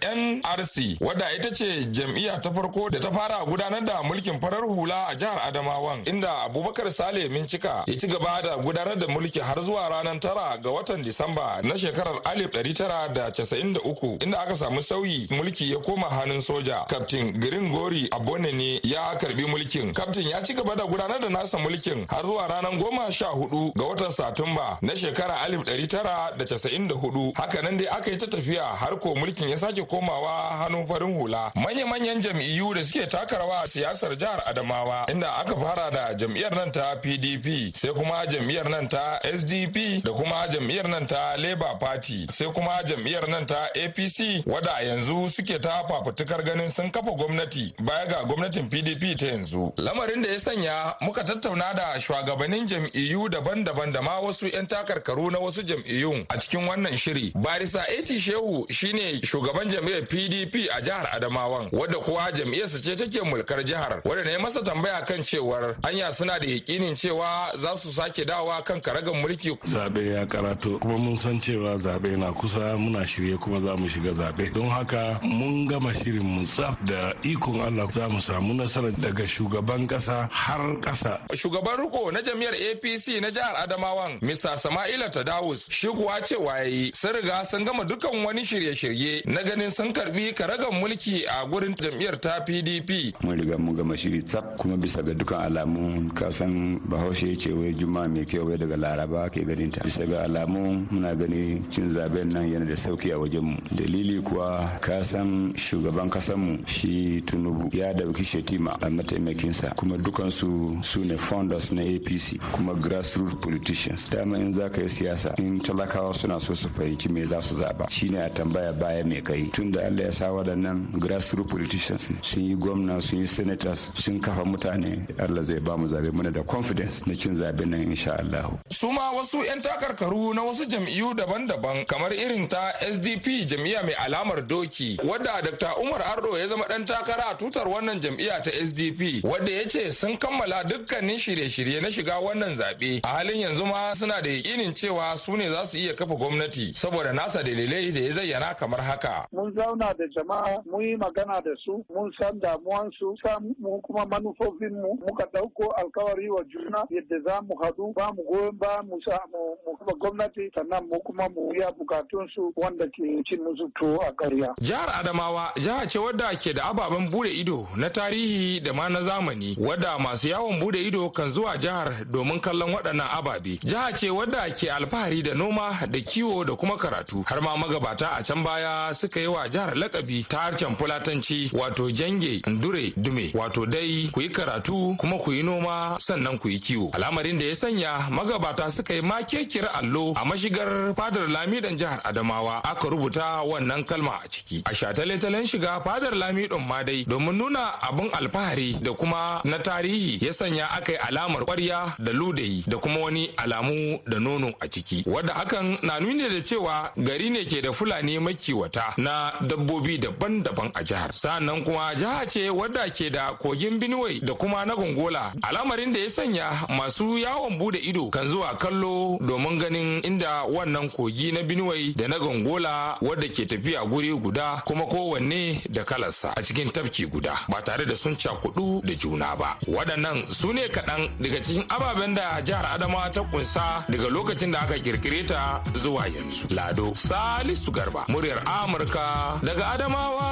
NRC 0.62 0.98
wadda 1.02 1.32
ita 1.34 1.52
ce 1.56 1.86
jam'iyya 1.92 2.40
ta 2.42 2.52
farko 2.54 2.90
da 2.90 3.00
ta 3.00 3.12
fara 3.12 3.46
gudanar 3.46 3.84
da 3.86 4.02
mulkin 4.04 4.40
farar 4.40 4.62
hula 4.62 5.08
a 5.10 5.16
jihar 5.16 5.40
Adamawan 5.48 6.04
inda 6.06 6.38
Abubakar 6.46 6.90
Sale 6.92 7.30
Mincika 7.30 7.84
ya 7.88 7.96
ci 7.98 8.08
gaba 8.08 8.42
da 8.44 8.58
gudanar 8.58 8.96
da 8.98 9.08
mulki 9.08 9.40
har 9.40 9.60
zuwa 9.62 9.90
ranar 9.90 10.20
tara 10.20 10.58
ga 10.58 10.70
watan 10.70 11.02
Disamba 11.04 11.62
na 11.64 11.76
shekarar 11.78 12.16
1993 12.24 14.24
inda 14.24 14.42
aka 14.42 14.56
samu 14.56 14.82
sauyi 14.82 15.28
mulki 15.32 15.72
ya 15.72 15.80
koma 15.80 16.10
hannun 16.10 16.42
soja. 16.42 16.86
Kaftin 16.88 17.32
Green 17.40 17.72
Gori 17.72 18.08
Abone 18.12 18.52
ne 18.52 18.80
ya 18.84 19.16
karɓi 19.16 19.46
mulkin. 19.48 19.94
Kaftin 19.94 20.30
ya 20.30 20.42
ci 20.44 20.54
gaba 20.54 20.76
da 20.76 20.86
gudanar 20.86 21.20
da 21.20 21.30
nasa 21.30 21.58
mulkin 21.58 22.06
har 22.08 22.22
zuwa 22.24 22.48
ranar 22.48 22.78
goma 22.78 23.12
sha 23.12 23.26
huɗu 23.28 23.74
ga 23.76 23.86
watan 23.86 24.12
Satumba 24.12 24.78
na 24.82 24.96
shekara 24.96 25.36
1994 25.48 27.32
haka 27.36 27.62
nan 27.62 27.78
dai 27.78 27.88
aka 27.88 28.12
yi 28.12 28.18
ta 28.18 28.28
tafiya 28.28 28.64
har 28.64 29.00
ko 29.00 29.16
mulkin 29.16 29.50
ya 29.50 29.58
sake 29.58 29.82
komawa 29.88 30.51
hannun 30.58 30.88
farin 30.88 31.14
hula. 31.20 31.52
Manya-manyan 31.56 32.22
jam'iyyu 32.22 32.74
da 32.76 32.84
suke 32.84 33.08
taka 33.08 33.38
rawa 33.38 33.62
a 33.64 33.68
siyasar 33.68 34.16
jihar 34.18 34.44
adamawa 34.46 35.06
inda 35.12 35.38
aka 35.38 35.56
fara 35.56 35.92
da 35.92 36.14
jam'iyyar 36.14 36.56
nan 36.56 36.72
ta 36.72 36.96
pdp 37.02 37.74
sai 37.76 37.92
kuma 37.94 38.26
jam'iyyar 38.28 38.70
nan 38.70 38.88
ta 38.88 39.20
sdp 39.38 40.04
da 40.04 40.12
kuma 40.12 40.48
jam'iyyar 40.52 40.88
nan 40.90 41.06
ta 41.08 41.36
labour 41.38 41.78
party 41.80 42.28
sai 42.30 42.52
kuma 42.54 42.82
jam'iyyar 42.84 43.28
nan 43.30 43.46
ta 43.46 43.70
apc 43.84 44.44
wadda 44.46 44.76
yanzu 44.88 45.30
suke 45.30 45.60
ta 45.62 45.84
fafutukar 45.88 46.44
ganin 46.44 46.70
sun 46.70 46.92
kafa 46.92 47.12
gwamnati 47.12 47.74
baya 47.80 48.06
ga 48.08 48.24
gwamnatin 48.24 48.70
pdp 48.70 49.16
ta 49.20 49.26
yanzu. 49.26 49.72
Lamarin 49.78 50.22
da 50.22 50.30
ya 50.30 50.40
sanya 50.40 50.96
muka 51.02 51.24
tattauna 51.24 51.74
da 51.76 52.00
shugabannin 52.00 52.68
jam'iyyu 52.68 53.30
daban-daban 53.30 53.92
da 53.94 54.02
ma 54.02 54.20
wasu 54.20 54.48
'yan 54.48 54.68
takarkaru 54.68 55.32
na 55.32 55.40
wasu 55.40 55.64
jam'iyyun 55.64 56.26
a 56.30 56.38
cikin 56.40 56.68
wannan 56.68 56.96
shiri. 56.98 57.32
Barisa 57.36 57.86
eti 57.88 58.20
shehu 58.20 58.66
shine 58.70 59.22
shugaban 59.24 59.70
jam'iyyar 59.70 60.06
pdp 60.08 60.31
a 60.76 60.82
jihar 60.82 61.08
adamawan 61.14 61.70
wadda 61.72 61.98
kuwa 62.00 62.32
jam'iyyarsa 62.32 62.82
ce 62.84 62.96
take 62.96 63.22
mulkar 63.22 63.64
jihar 63.64 64.02
wadda 64.06 64.24
ne 64.24 64.38
masa 64.38 64.62
tambaya 64.64 65.02
kan 65.06 65.24
cewar 65.24 65.76
anya 65.84 66.12
suna 66.12 66.40
da 66.40 66.46
yakinin 66.46 66.96
cewa 66.96 67.52
za 67.58 67.76
su 67.76 67.92
sake 67.94 68.26
dawowa 68.26 68.62
kan 68.64 68.80
karagan 68.82 69.16
mulki? 69.22 69.58
Zabe 69.64 70.08
ya 70.14 70.26
karato 70.26 70.80
kuma 70.80 70.98
mun 70.98 71.18
san 71.18 71.40
cewa 71.40 71.78
zaɓe 71.78 72.18
na 72.18 72.32
kusa 72.34 72.78
muna 72.78 73.06
shirye 73.08 73.38
kuma 73.38 73.60
za 73.60 73.76
mu 73.78 73.90
shiga 73.90 74.12
zaɓe 74.12 74.54
don 74.54 74.70
haka 74.70 75.20
mun 75.24 75.68
gama 75.68 75.94
shirin 75.94 76.24
mu 76.24 76.46
tsaf 76.46 76.76
da 76.86 77.14
ikon 77.24 77.62
allah 77.62 77.88
za 77.94 78.10
mu 78.10 78.20
samu 78.22 78.54
nasara 78.54 78.92
daga 78.92 79.26
shugaban 79.28 79.88
kasa 79.88 80.30
har 80.32 80.78
kasa 80.82 81.20
shugaban 81.34 81.78
riko 81.82 82.12
na 82.12 82.22
jam'iyyar 82.22 82.54
apc 82.54 83.22
na 83.22 83.30
jihar 83.32 83.56
adamawan 83.64 84.20
mr 84.22 84.58
sama'ila 84.58 85.10
tadawus 85.10 85.66
shi 85.70 85.88
kuwa 85.88 86.22
cewa 86.22 86.58
yayi 86.60 86.92
sun 86.94 87.14
riga 87.14 87.44
sun 87.46 87.66
gama 87.66 87.84
dukan 87.86 88.26
wani 88.26 88.46
shirye-shirye 88.46 89.24
na 89.26 89.44
ganin 89.44 89.72
sun 89.72 89.94
karɓi 89.94 90.21
karagan 90.34 90.74
mulki 90.80 91.26
a 91.26 91.46
gurin 91.50 91.74
jam'iyyar 91.76 92.18
ta 92.22 92.34
pdp 92.46 92.90
mun 93.24 93.36
riga 93.40 93.58
mun 93.58 93.76
gama 93.76 93.96
shiri 93.98 94.22
tsaf 94.24 94.46
kuma 94.58 94.78
bisa 94.78 95.02
ga 95.04 95.14
dukan 95.14 95.40
alamu 95.48 96.10
kasan 96.14 96.80
bahaushe 96.86 97.28
ya 97.34 97.36
ce 97.36 97.50
wai 97.54 97.74
juma'a 97.74 98.08
mai 98.08 98.26
kyau 98.26 98.46
wai 98.48 98.58
daga 98.58 98.78
laraba 98.78 99.30
ke 99.34 99.42
ganin 99.46 99.70
ta 99.74 99.82
bisa 99.84 100.06
ga 100.06 100.24
alamu 100.30 100.86
muna 100.92 101.16
gani 101.16 101.62
cin 101.74 101.90
zaɓen 101.90 102.30
nan 102.34 102.46
yana 102.52 102.66
da 102.66 102.76
sauƙi 102.76 103.12
a 103.14 103.18
wajen 103.18 103.42
mu 103.44 103.58
dalili 103.72 104.22
kuwa 104.22 104.70
kasan 104.82 105.54
shugaban 105.58 106.10
kasan 106.10 106.38
mu 106.40 106.58
shi 106.68 107.22
tunubu 107.26 107.70
ya 107.76 107.94
ɗauki 107.94 108.24
shetima 108.24 108.78
a 108.82 108.90
mataimakinsa. 108.90 109.74
Kuma 109.76 109.98
dukansu 109.98 110.80
su 110.84 111.00
ne 111.06 111.18
founders 111.18 111.72
na 111.72 111.82
apc 111.82 112.38
kuma 112.52 112.74
grassroots 112.74 113.36
politicians. 113.42 114.10
Dama 114.10 114.38
in 114.38 114.54
za 114.54 114.70
ka 114.70 114.82
yi 114.82 114.90
siyasa 114.90 115.38
in 115.40 115.60
talakawa 115.60 116.14
suna 116.14 116.40
so 116.40 116.54
su 116.54 116.68
fahimci 116.70 117.10
me 117.10 117.26
za 117.26 117.42
su 117.42 117.56
zaba 117.56 117.90
shine 117.90 118.18
a 118.18 118.30
tambaya 118.30 118.74
baya 118.74 119.04
mai 119.06 119.22
kai. 119.22 119.50
Tun 119.54 119.72
da 119.72 119.82
allah 119.86 120.11
ya 120.12 120.18
sa 120.18 120.32
waɗannan 120.34 120.92
grassroots 121.00 121.50
politicians 121.50 122.10
sun 122.22 122.44
yi 122.44 122.56
gwamna 122.56 123.00
sun 123.02 123.20
yi 123.20 123.28
senators 123.28 123.92
sun 123.96 124.20
kafa 124.20 124.44
mutane. 124.44 125.08
Allah 125.20 125.42
zai 125.44 125.60
ba 125.60 125.78
mu 125.78 125.88
zaɓe 125.88 126.12
muna 126.12 126.32
da 126.32 126.44
confidence 126.44 127.02
na 127.08 127.14
cin 127.16 127.34
zaɓe 127.34 127.66
nan 127.66 127.82
insha 127.84 128.12
allah. 128.20 128.52
Su 128.70 128.92
ma 128.92 129.12
wasu 129.16 129.44
'yan 129.46 129.62
takarkaru 129.62 130.34
na 130.34 130.42
wasu 130.44 130.66
jam'iyyu 130.66 131.14
daban-daban 131.16 131.86
kamar 131.88 132.12
irin 132.14 132.48
ta 132.48 132.74
sdp 132.92 133.48
jam'iyya 133.48 133.84
mai 133.84 133.94
alamar 134.06 134.42
doki 134.46 134.98
wadda 135.04 135.42
dr 135.44 135.80
umar 135.80 136.02
ardo 136.04 136.38
ya 136.38 136.48
zama 136.48 136.66
dan 136.68 136.84
takara 136.86 137.32
a 137.32 137.36
tutar 137.38 137.68
wannan 137.68 138.00
jam'iyya 138.02 138.42
ta 138.44 138.52
sdp 138.52 139.24
wadda 139.24 139.52
ya 139.52 139.64
ce 139.70 139.92
sun 139.92 140.18
kammala 140.18 140.64
dukkanin 140.68 141.18
shirye-shirye 141.18 141.82
na 141.82 141.88
shiga 141.92 142.20
wannan 142.20 142.56
zaɓe. 142.60 143.00
A 143.04 143.08
halin 143.24 143.42
yanzu 143.48 143.66
ma 143.66 143.94
suna 143.96 144.22
da 144.22 144.30
yakinin 144.30 144.74
cewa 144.76 145.16
su 145.18 145.38
ne 145.38 145.48
za 145.50 145.66
su 145.66 145.78
iya 145.78 145.94
kafa 145.94 146.16
gwamnati 146.16 146.74
saboda 146.74 147.14
nasa 147.14 147.44
dalilai 147.44 147.92
da 147.94 148.00
ya 148.00 148.12
zayyana 148.12 148.54
kamar 148.60 148.82
haka. 148.82 149.28
Mun 149.32 149.54
zauna 149.56 149.94
da 150.02 150.08
jama'a 150.08 150.62
mun 150.66 150.82
yi 150.82 150.98
magana 150.98 151.42
da 151.42 151.52
su 151.64 151.86
mun 151.94 152.12
san 152.20 152.40
damuwansu 152.40 153.16
san 153.24 153.54
mu 153.60 153.80
kuma 153.82 154.06
manufofin 154.06 154.74
mu 154.74 154.98
muka 155.08 155.26
ɗauko 155.34 155.72
alkawari 155.78 156.30
wa 156.30 156.44
juna 156.44 156.86
yadda 156.90 157.20
za 157.26 157.42
mu 157.42 157.56
haɗu 157.62 157.94
ba 157.96 158.12
mu 158.16 158.24
goyon 158.24 158.58
ba 158.58 158.82
mu 158.84 158.98
sa 159.06 159.20
mu 159.32 159.56
kuma 159.78 159.94
gwamnati 160.00 160.50
sannan 160.56 160.88
mu 160.90 161.00
kuma 161.06 161.30
mu 161.30 161.52
biya 161.54 161.72
bukatun 161.78 162.28
su 162.34 162.52
wanda 162.56 162.86
ke 162.88 163.04
cin 163.30 163.42
musu 163.44 163.70
tuwo 163.78 164.00
a 164.02 164.12
ƙarya. 164.12 164.54
Jihar 164.62 164.90
Adamawa 165.00 165.54
jiha 165.56 165.86
ce 165.88 166.00
wadda 166.00 166.34
ke 166.36 166.54
da 166.54 166.70
ababen 166.72 167.10
buɗe 167.10 167.30
ido 167.30 167.68
na 167.78 167.90
tarihi 167.90 168.60
da 168.64 168.74
ma 168.74 168.90
na 168.90 169.02
zamani 169.02 169.56
wadda 169.60 170.00
masu 170.00 170.28
yawon 170.28 170.60
buɗe 170.60 170.82
ido 170.88 171.10
kan 171.10 171.30
zuwa 171.30 171.58
jihar 171.58 172.06
domin 172.10 172.40
kallon 172.42 172.74
waɗannan 172.74 173.08
ababe. 173.18 173.60
Jiha 173.62 173.94
ce 173.96 174.10
wadda 174.10 174.50
ke 174.50 174.66
alfahari 174.72 175.22
da 175.22 175.34
noma 175.36 175.78
da 175.88 176.00
kiwo 176.00 176.44
da 176.44 176.56
kuma 176.56 176.78
karatu 176.78 177.24
har 177.28 177.42
ma 177.42 177.56
magabata 177.56 178.18
a 178.20 178.24
can 178.24 178.42
baya 178.44 178.94
suka 178.94 179.20
yi 179.20 179.28
wa 179.28 179.48
jihar 179.48 179.76
lakabi 179.92 180.24
ta 180.28 180.38
harshen 180.38 180.76
fulatanci 180.76 181.52
wato 181.54 181.92
jange 181.92 182.42
ndure 182.48 182.94
dume 182.98 183.32
wato 183.34 183.66
dai 183.66 184.10
ku 184.12 184.22
yi 184.22 184.30
karatu 184.30 184.96
kuma 184.98 185.18
ku 185.18 185.32
yi 185.34 185.44
noma 185.44 185.98
sannan 186.00 186.38
ku 186.40 186.48
yi 186.50 186.60
kiwo. 186.60 186.90
Al'amarin 186.94 187.38
da 187.38 187.46
ya 187.46 187.56
sanya 187.56 188.08
magabata 188.10 188.70
suka 188.72 188.94
yi 188.94 189.02
makekiyar 189.02 189.70
allo 189.74 190.14
a 190.16 190.26
mashigar 190.26 190.94
fadar 190.96 191.28
lamidan 191.28 191.76
jihar 191.78 192.00
Adamawa 192.04 192.64
aka 192.64 192.88
rubuta 192.90 193.44
wannan 193.44 193.84
kalma 193.84 194.20
a 194.24 194.28
ciki. 194.30 194.64
A 194.66 194.72
shatale-talen 194.74 195.46
shiga 195.46 195.82
fadar 195.84 196.14
lamidon 196.16 196.66
ma 196.66 196.84
dai 196.84 197.04
domin 197.06 197.36
nuna 197.38 197.80
abin 197.82 198.10
alfahari 198.14 198.74
da 198.82 198.94
kuma 198.94 199.42
na 199.44 199.58
tarihi 199.60 200.26
ya 200.26 200.32
sanya 200.34 200.72
aka 200.72 200.92
yi 200.92 200.98
alamar 200.98 201.46
kwarya 201.46 201.96
da 202.00 202.12
ludayi 202.12 202.64
da 202.68 202.78
kuma 202.78 203.00
wani 203.00 203.30
alamu 203.38 204.00
da 204.08 204.20
nono 204.20 204.52
a 204.60 204.68
ciki. 204.68 205.04
Wadda 205.06 205.34
hakan 205.34 205.78
na 205.84 206.00
nuni 206.00 206.30
da 206.30 206.42
cewa 206.42 206.92
gari 206.98 207.30
ne 207.30 207.44
ke 207.46 207.62
da 207.62 207.72
fulani 207.72 208.20
makiwata 208.20 208.94
na 208.98 209.34
dabbobi 209.42 209.81
mambobi 209.82 209.98
daban-daban 209.98 210.72
a 210.76 210.84
jihar. 210.84 211.12
Sannan 211.14 211.64
kuma 211.64 211.94
jiha 211.96 212.26
ce 212.30 212.50
wadda 212.50 212.90
ke 212.90 213.10
da 213.10 213.34
kogin 213.34 213.80
benue 213.80 214.20
da 214.22 214.34
kuma 214.34 214.66
na 214.66 214.76
gongola. 214.76 215.34
Al'amarin 215.42 215.92
da 215.92 216.00
ya 216.00 216.10
sanya 216.10 216.50
masu 216.70 217.18
yawon 217.18 217.58
buɗe 217.58 217.80
ido 217.82 218.10
kan 218.10 218.28
zuwa 218.28 218.56
kallo 218.58 219.18
domin 219.22 219.58
ganin 219.60 220.02
inda 220.04 220.44
wannan 220.46 220.90
kogi 220.90 221.32
na 221.32 221.42
benue 221.44 221.94
da 221.96 222.08
na 222.08 222.18
gongola 222.20 222.98
wadda 223.02 223.28
ke 223.28 223.46
tafiya 223.46 223.86
guri 223.86 224.14
guda 224.14 224.62
kuma 224.66 224.86
kowanne 224.86 225.62
da 225.70 225.84
kalarsa 225.84 226.34
a 226.38 226.42
cikin 226.42 226.70
tafki 226.72 227.06
guda 227.10 227.34
ba 227.50 227.62
tare 227.62 227.86
da 227.86 227.96
sun 227.96 228.16
cakudu 228.16 228.82
da 228.84 228.94
juna 228.94 229.36
ba. 229.36 229.58
Waɗannan 229.68 230.30
su 230.32 230.54
ne 230.54 230.68
kaɗan 230.70 231.10
daga 231.20 231.42
cikin 231.42 231.66
ababen 231.70 232.14
da 232.14 232.42
jihar 232.44 232.66
adamawa 232.76 233.10
ta 233.12 233.22
kunsa 233.24 233.84
daga 233.90 234.08
lokacin 234.10 234.52
da 234.52 234.60
aka 234.62 234.78
kirkire 234.80 235.26
ta 235.26 235.62
zuwa 235.76 236.06
yanzu. 236.08 236.48
Lado 236.54 236.94
salisu 236.96 237.72
garba 237.72 238.06
muryar 238.08 238.42
amurka 238.46 239.40
daga 239.44 239.71
adamawa 239.74 240.30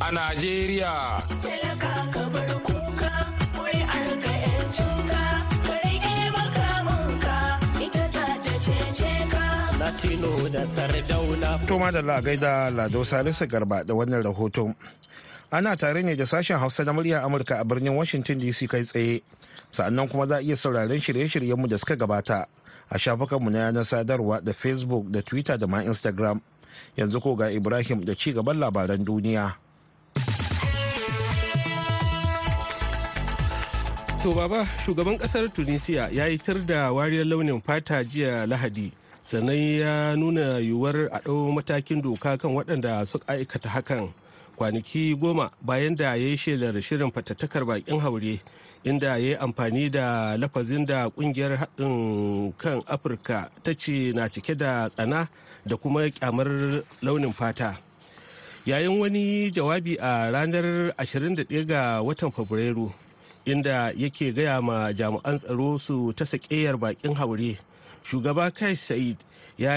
a 0.00 0.08
najeriya 0.12 0.94
Latino 9.84 10.48
da 10.48 10.64
Sardauna. 10.66 11.60
To 11.68 11.78
madalla 11.78 12.20
gaida 12.22 12.70
Lado 12.70 13.04
Salisu 13.04 13.46
Garba 13.46 13.84
da 13.84 13.92
wannan 13.94 14.22
rahoton. 14.24 14.74
Ana 15.52 15.76
tare 15.76 16.02
ne 16.02 16.14
da 16.16 16.24
sashen 16.24 16.58
Hausa 16.58 16.84
na 16.84 16.92
murya 16.92 17.22
Amurka 17.22 17.60
a 17.60 17.64
birnin 17.64 17.94
Washington 17.94 18.38
DC 18.40 18.66
kai 18.68 18.82
tsaye. 18.82 19.22
Sa'annan 19.70 20.08
kuma 20.08 20.26
za 20.26 20.36
a 20.36 20.40
iya 20.42 20.56
sauraren 20.56 21.00
shirye-shiryenmu 21.00 21.68
da 21.68 21.76
suka 21.78 21.96
gabata 21.96 22.46
a 22.90 22.98
shafukanmu 22.98 23.50
na 23.50 23.58
yanar 23.70 23.84
sadarwa 23.84 24.40
da 24.42 24.52
Facebook 24.52 25.10
da 25.12 25.20
Twitter 25.22 25.58
da 25.58 25.66
ma 25.66 25.82
Instagram. 25.84 26.40
Yanzu 26.96 27.20
ko 27.20 27.34
ga 27.34 27.50
Ibrahim 27.50 28.04
da 28.04 28.14
ci 28.14 28.32
gaban 28.32 28.58
labaran 28.58 29.04
duniya. 29.04 29.54
To 34.22 34.32
baba 34.34 34.64
shugaban 34.84 35.18
ƙasar 35.18 35.52
Tunisia 35.52 36.08
ya 36.12 36.26
yi 36.26 36.38
tir 36.38 36.64
da 36.66 36.92
wariyar 36.92 37.26
launin 37.28 37.60
fata 37.60 38.04
jiya 38.04 38.46
Lahadi. 38.48 38.92
sannan 39.24 39.56
ya 39.80 40.12
nuna 40.20 40.60
yiwuwar 40.60 41.08
a 41.08 41.18
ɗau 41.24 41.48
matakin 41.56 42.02
doka 42.02 42.36
kan 42.36 42.52
waɗanda 42.52 43.00
suka 43.08 43.32
aikata 43.32 43.68
hakan 43.72 44.12
kwanaki 44.56 45.16
goma 45.16 45.48
bayan 45.64 45.96
da 45.96 46.04
ya 46.12 46.28
yi 46.28 46.36
shelar 46.36 46.76
shirin 46.82 47.08
fatattakar 47.10 47.64
bakin 47.64 48.00
haure 48.04 48.36
inda 48.84 49.16
ya 49.16 49.16
yi 49.16 49.34
amfani 49.40 49.88
da 49.90 50.36
lafazin 50.36 50.84
da 50.84 51.08
ƙungiyar 51.08 51.56
haɗin 51.56 52.52
kan 52.60 52.82
afirka 52.86 53.48
ta 53.64 53.72
ce 53.72 54.12
na 54.12 54.28
cike 54.28 54.52
da 54.54 54.88
tsana 54.92 55.24
da 55.66 55.76
kuma 55.76 56.10
kyamar 56.10 56.82
launin 57.02 57.32
fata. 57.32 57.78
Yayin 58.66 58.98
wani 59.00 59.50
jawabi 59.50 59.96
a 60.00 60.30
ranar 60.32 60.92
21 60.98 61.64
ga 61.66 62.00
watan 62.02 62.30
fabrairu 62.32 62.92
inda 63.44 63.92
yake 63.96 64.32
gaya 64.32 64.62
ma 64.62 64.92
jami'an 64.92 65.36
tsaro 65.38 65.78
su 65.78 66.12
ta 66.16 66.24
sakeyar 66.24 66.76
bakin 66.80 67.14
haure 67.14 67.58
shugaba 68.02 68.50
kai 68.50 68.74
sa'id 68.76 69.16
ya 69.58 69.76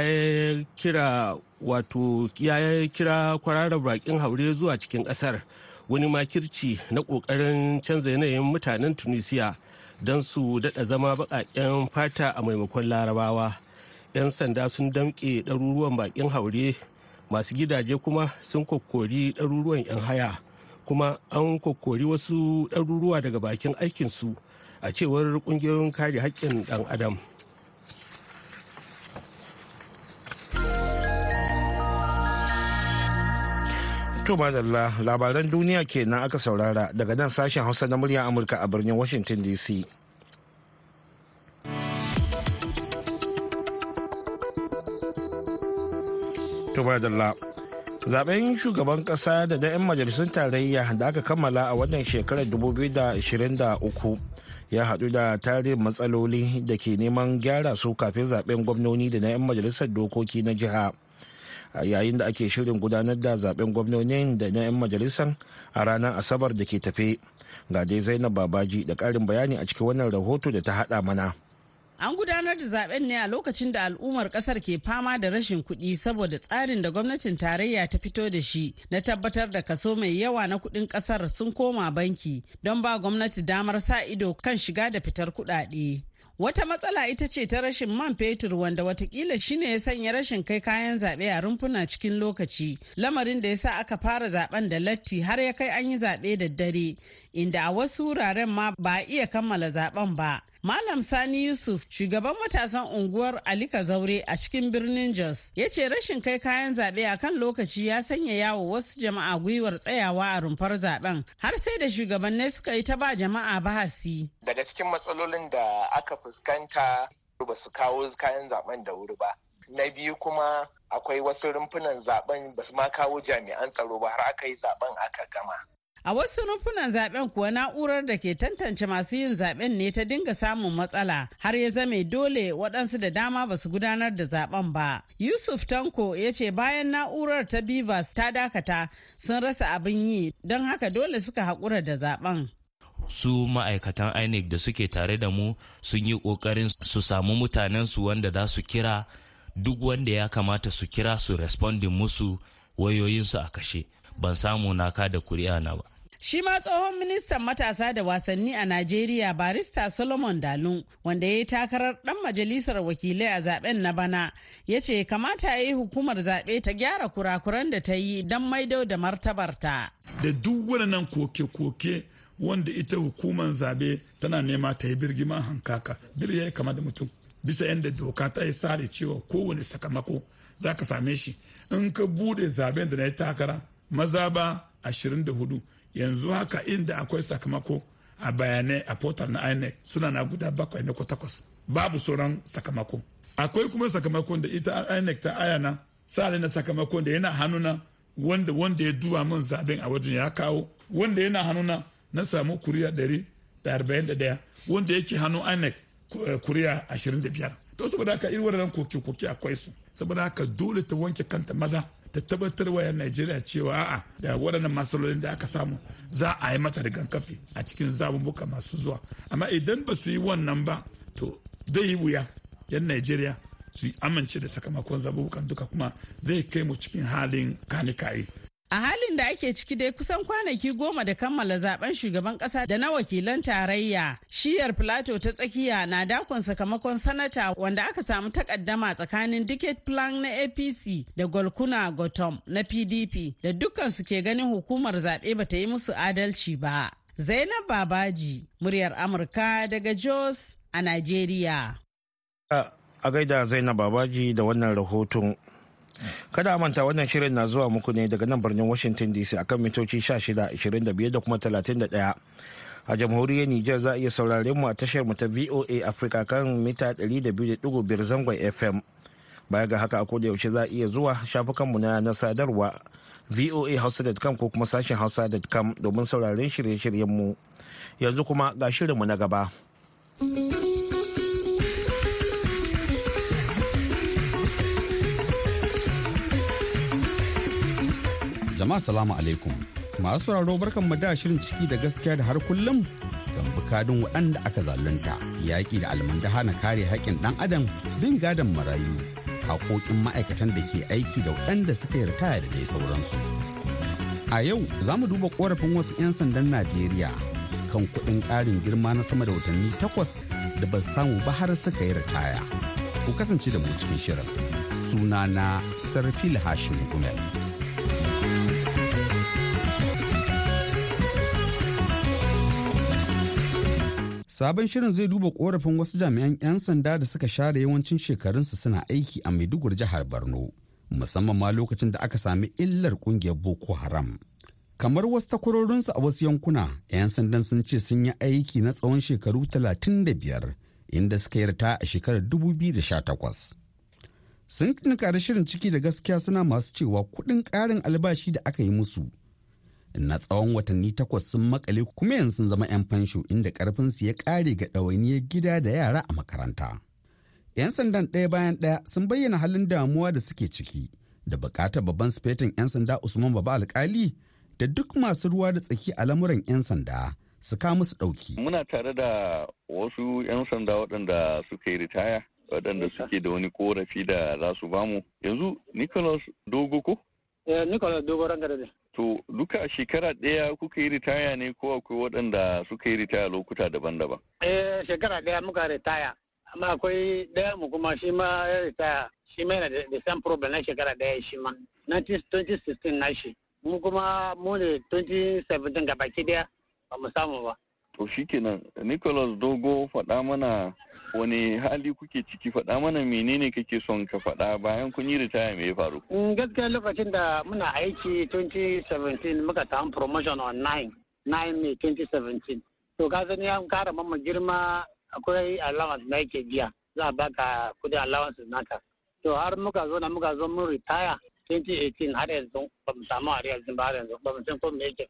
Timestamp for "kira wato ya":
0.75-2.87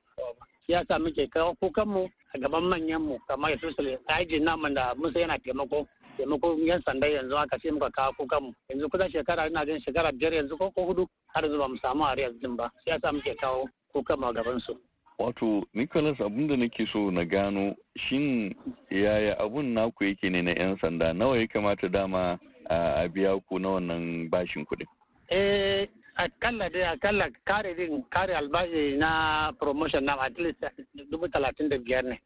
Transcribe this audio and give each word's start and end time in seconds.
ya 0.67 0.83
sa 0.87 0.99
muke 0.99 1.27
kawo 1.31 1.55
kukan 1.61 1.87
mu 1.87 2.03
a 2.33 2.37
gaban 2.39 2.63
manyan 2.67 3.01
mu 3.01 3.17
kamar 3.27 3.51
especially 3.55 3.97
ajin 4.07 4.43
namun 4.43 4.73
da 4.75 4.93
musa 4.95 5.19
yana 5.19 5.37
taimako. 5.39 5.87
Taimako 6.17 6.57
yan 6.65 6.81
sanda 6.81 7.07
yanzu 7.07 7.37
aka 7.37 7.57
ce 7.59 7.71
muka 7.71 7.89
kawo 7.89 8.11
kukan 8.17 8.43
mu 8.43 8.51
yanzu 8.69 8.89
kusan 8.89 9.11
shekara 9.11 9.47
ina 9.47 9.65
jin 9.65 9.79
shekara 9.81 10.11
biyar 10.11 10.33
yanzu 10.33 10.57
ko 10.57 10.71
ko 10.71 10.81
huɗu 10.81 11.07
har 11.33 11.43
yanzu 11.43 11.57
ba 11.57 11.67
mu 11.67 11.77
samu 11.77 12.03
har 12.03 12.19
yanzu 12.19 12.55
ba 12.57 12.71
ya 12.85 12.99
sa 12.99 13.11
muke 13.11 13.35
kawo 13.37 13.69
kukan 13.93 14.19
mu 14.19 14.25
a 14.27 14.33
gaban 14.33 14.59
su 14.59 14.73
Wato, 15.19 15.63
Nicholas 15.73 16.19
abun 16.21 16.47
da 16.47 16.55
nake 16.55 16.85
so 16.93 17.09
na 17.09 17.23
gano 17.25 17.73
shin 17.97 18.53
yaya 18.91 19.33
abun 19.39 19.73
naku 19.73 20.03
yake 20.05 20.29
ne 20.29 20.41
na 20.41 20.51
'yan 20.51 20.77
sanda 20.77 21.13
nawa 21.13 21.37
ya 21.41 21.47
kamata 21.47 21.89
dama 21.89 22.37
a 22.69 23.07
biya 23.09 23.33
ku 23.49 23.57
na 23.59 23.69
wannan 23.69 24.29
bashin 24.29 24.65
kuɗin? 24.65 24.85
Eh, 25.29 25.87
akalla 26.15 26.69
dai 26.69 26.83
akalla 26.93 27.29
kare 27.45 27.73
din 27.73 28.03
kare 28.11 28.35
albashi 28.37 28.97
na 28.97 29.51
promotion 29.59 30.05
na 30.05 30.21
at 30.21 30.37
least 30.37 30.61
dubu 31.09 31.27
talatin 31.29 31.69
da 31.69 31.77
biyar 31.77 32.03
ne. 32.05 32.19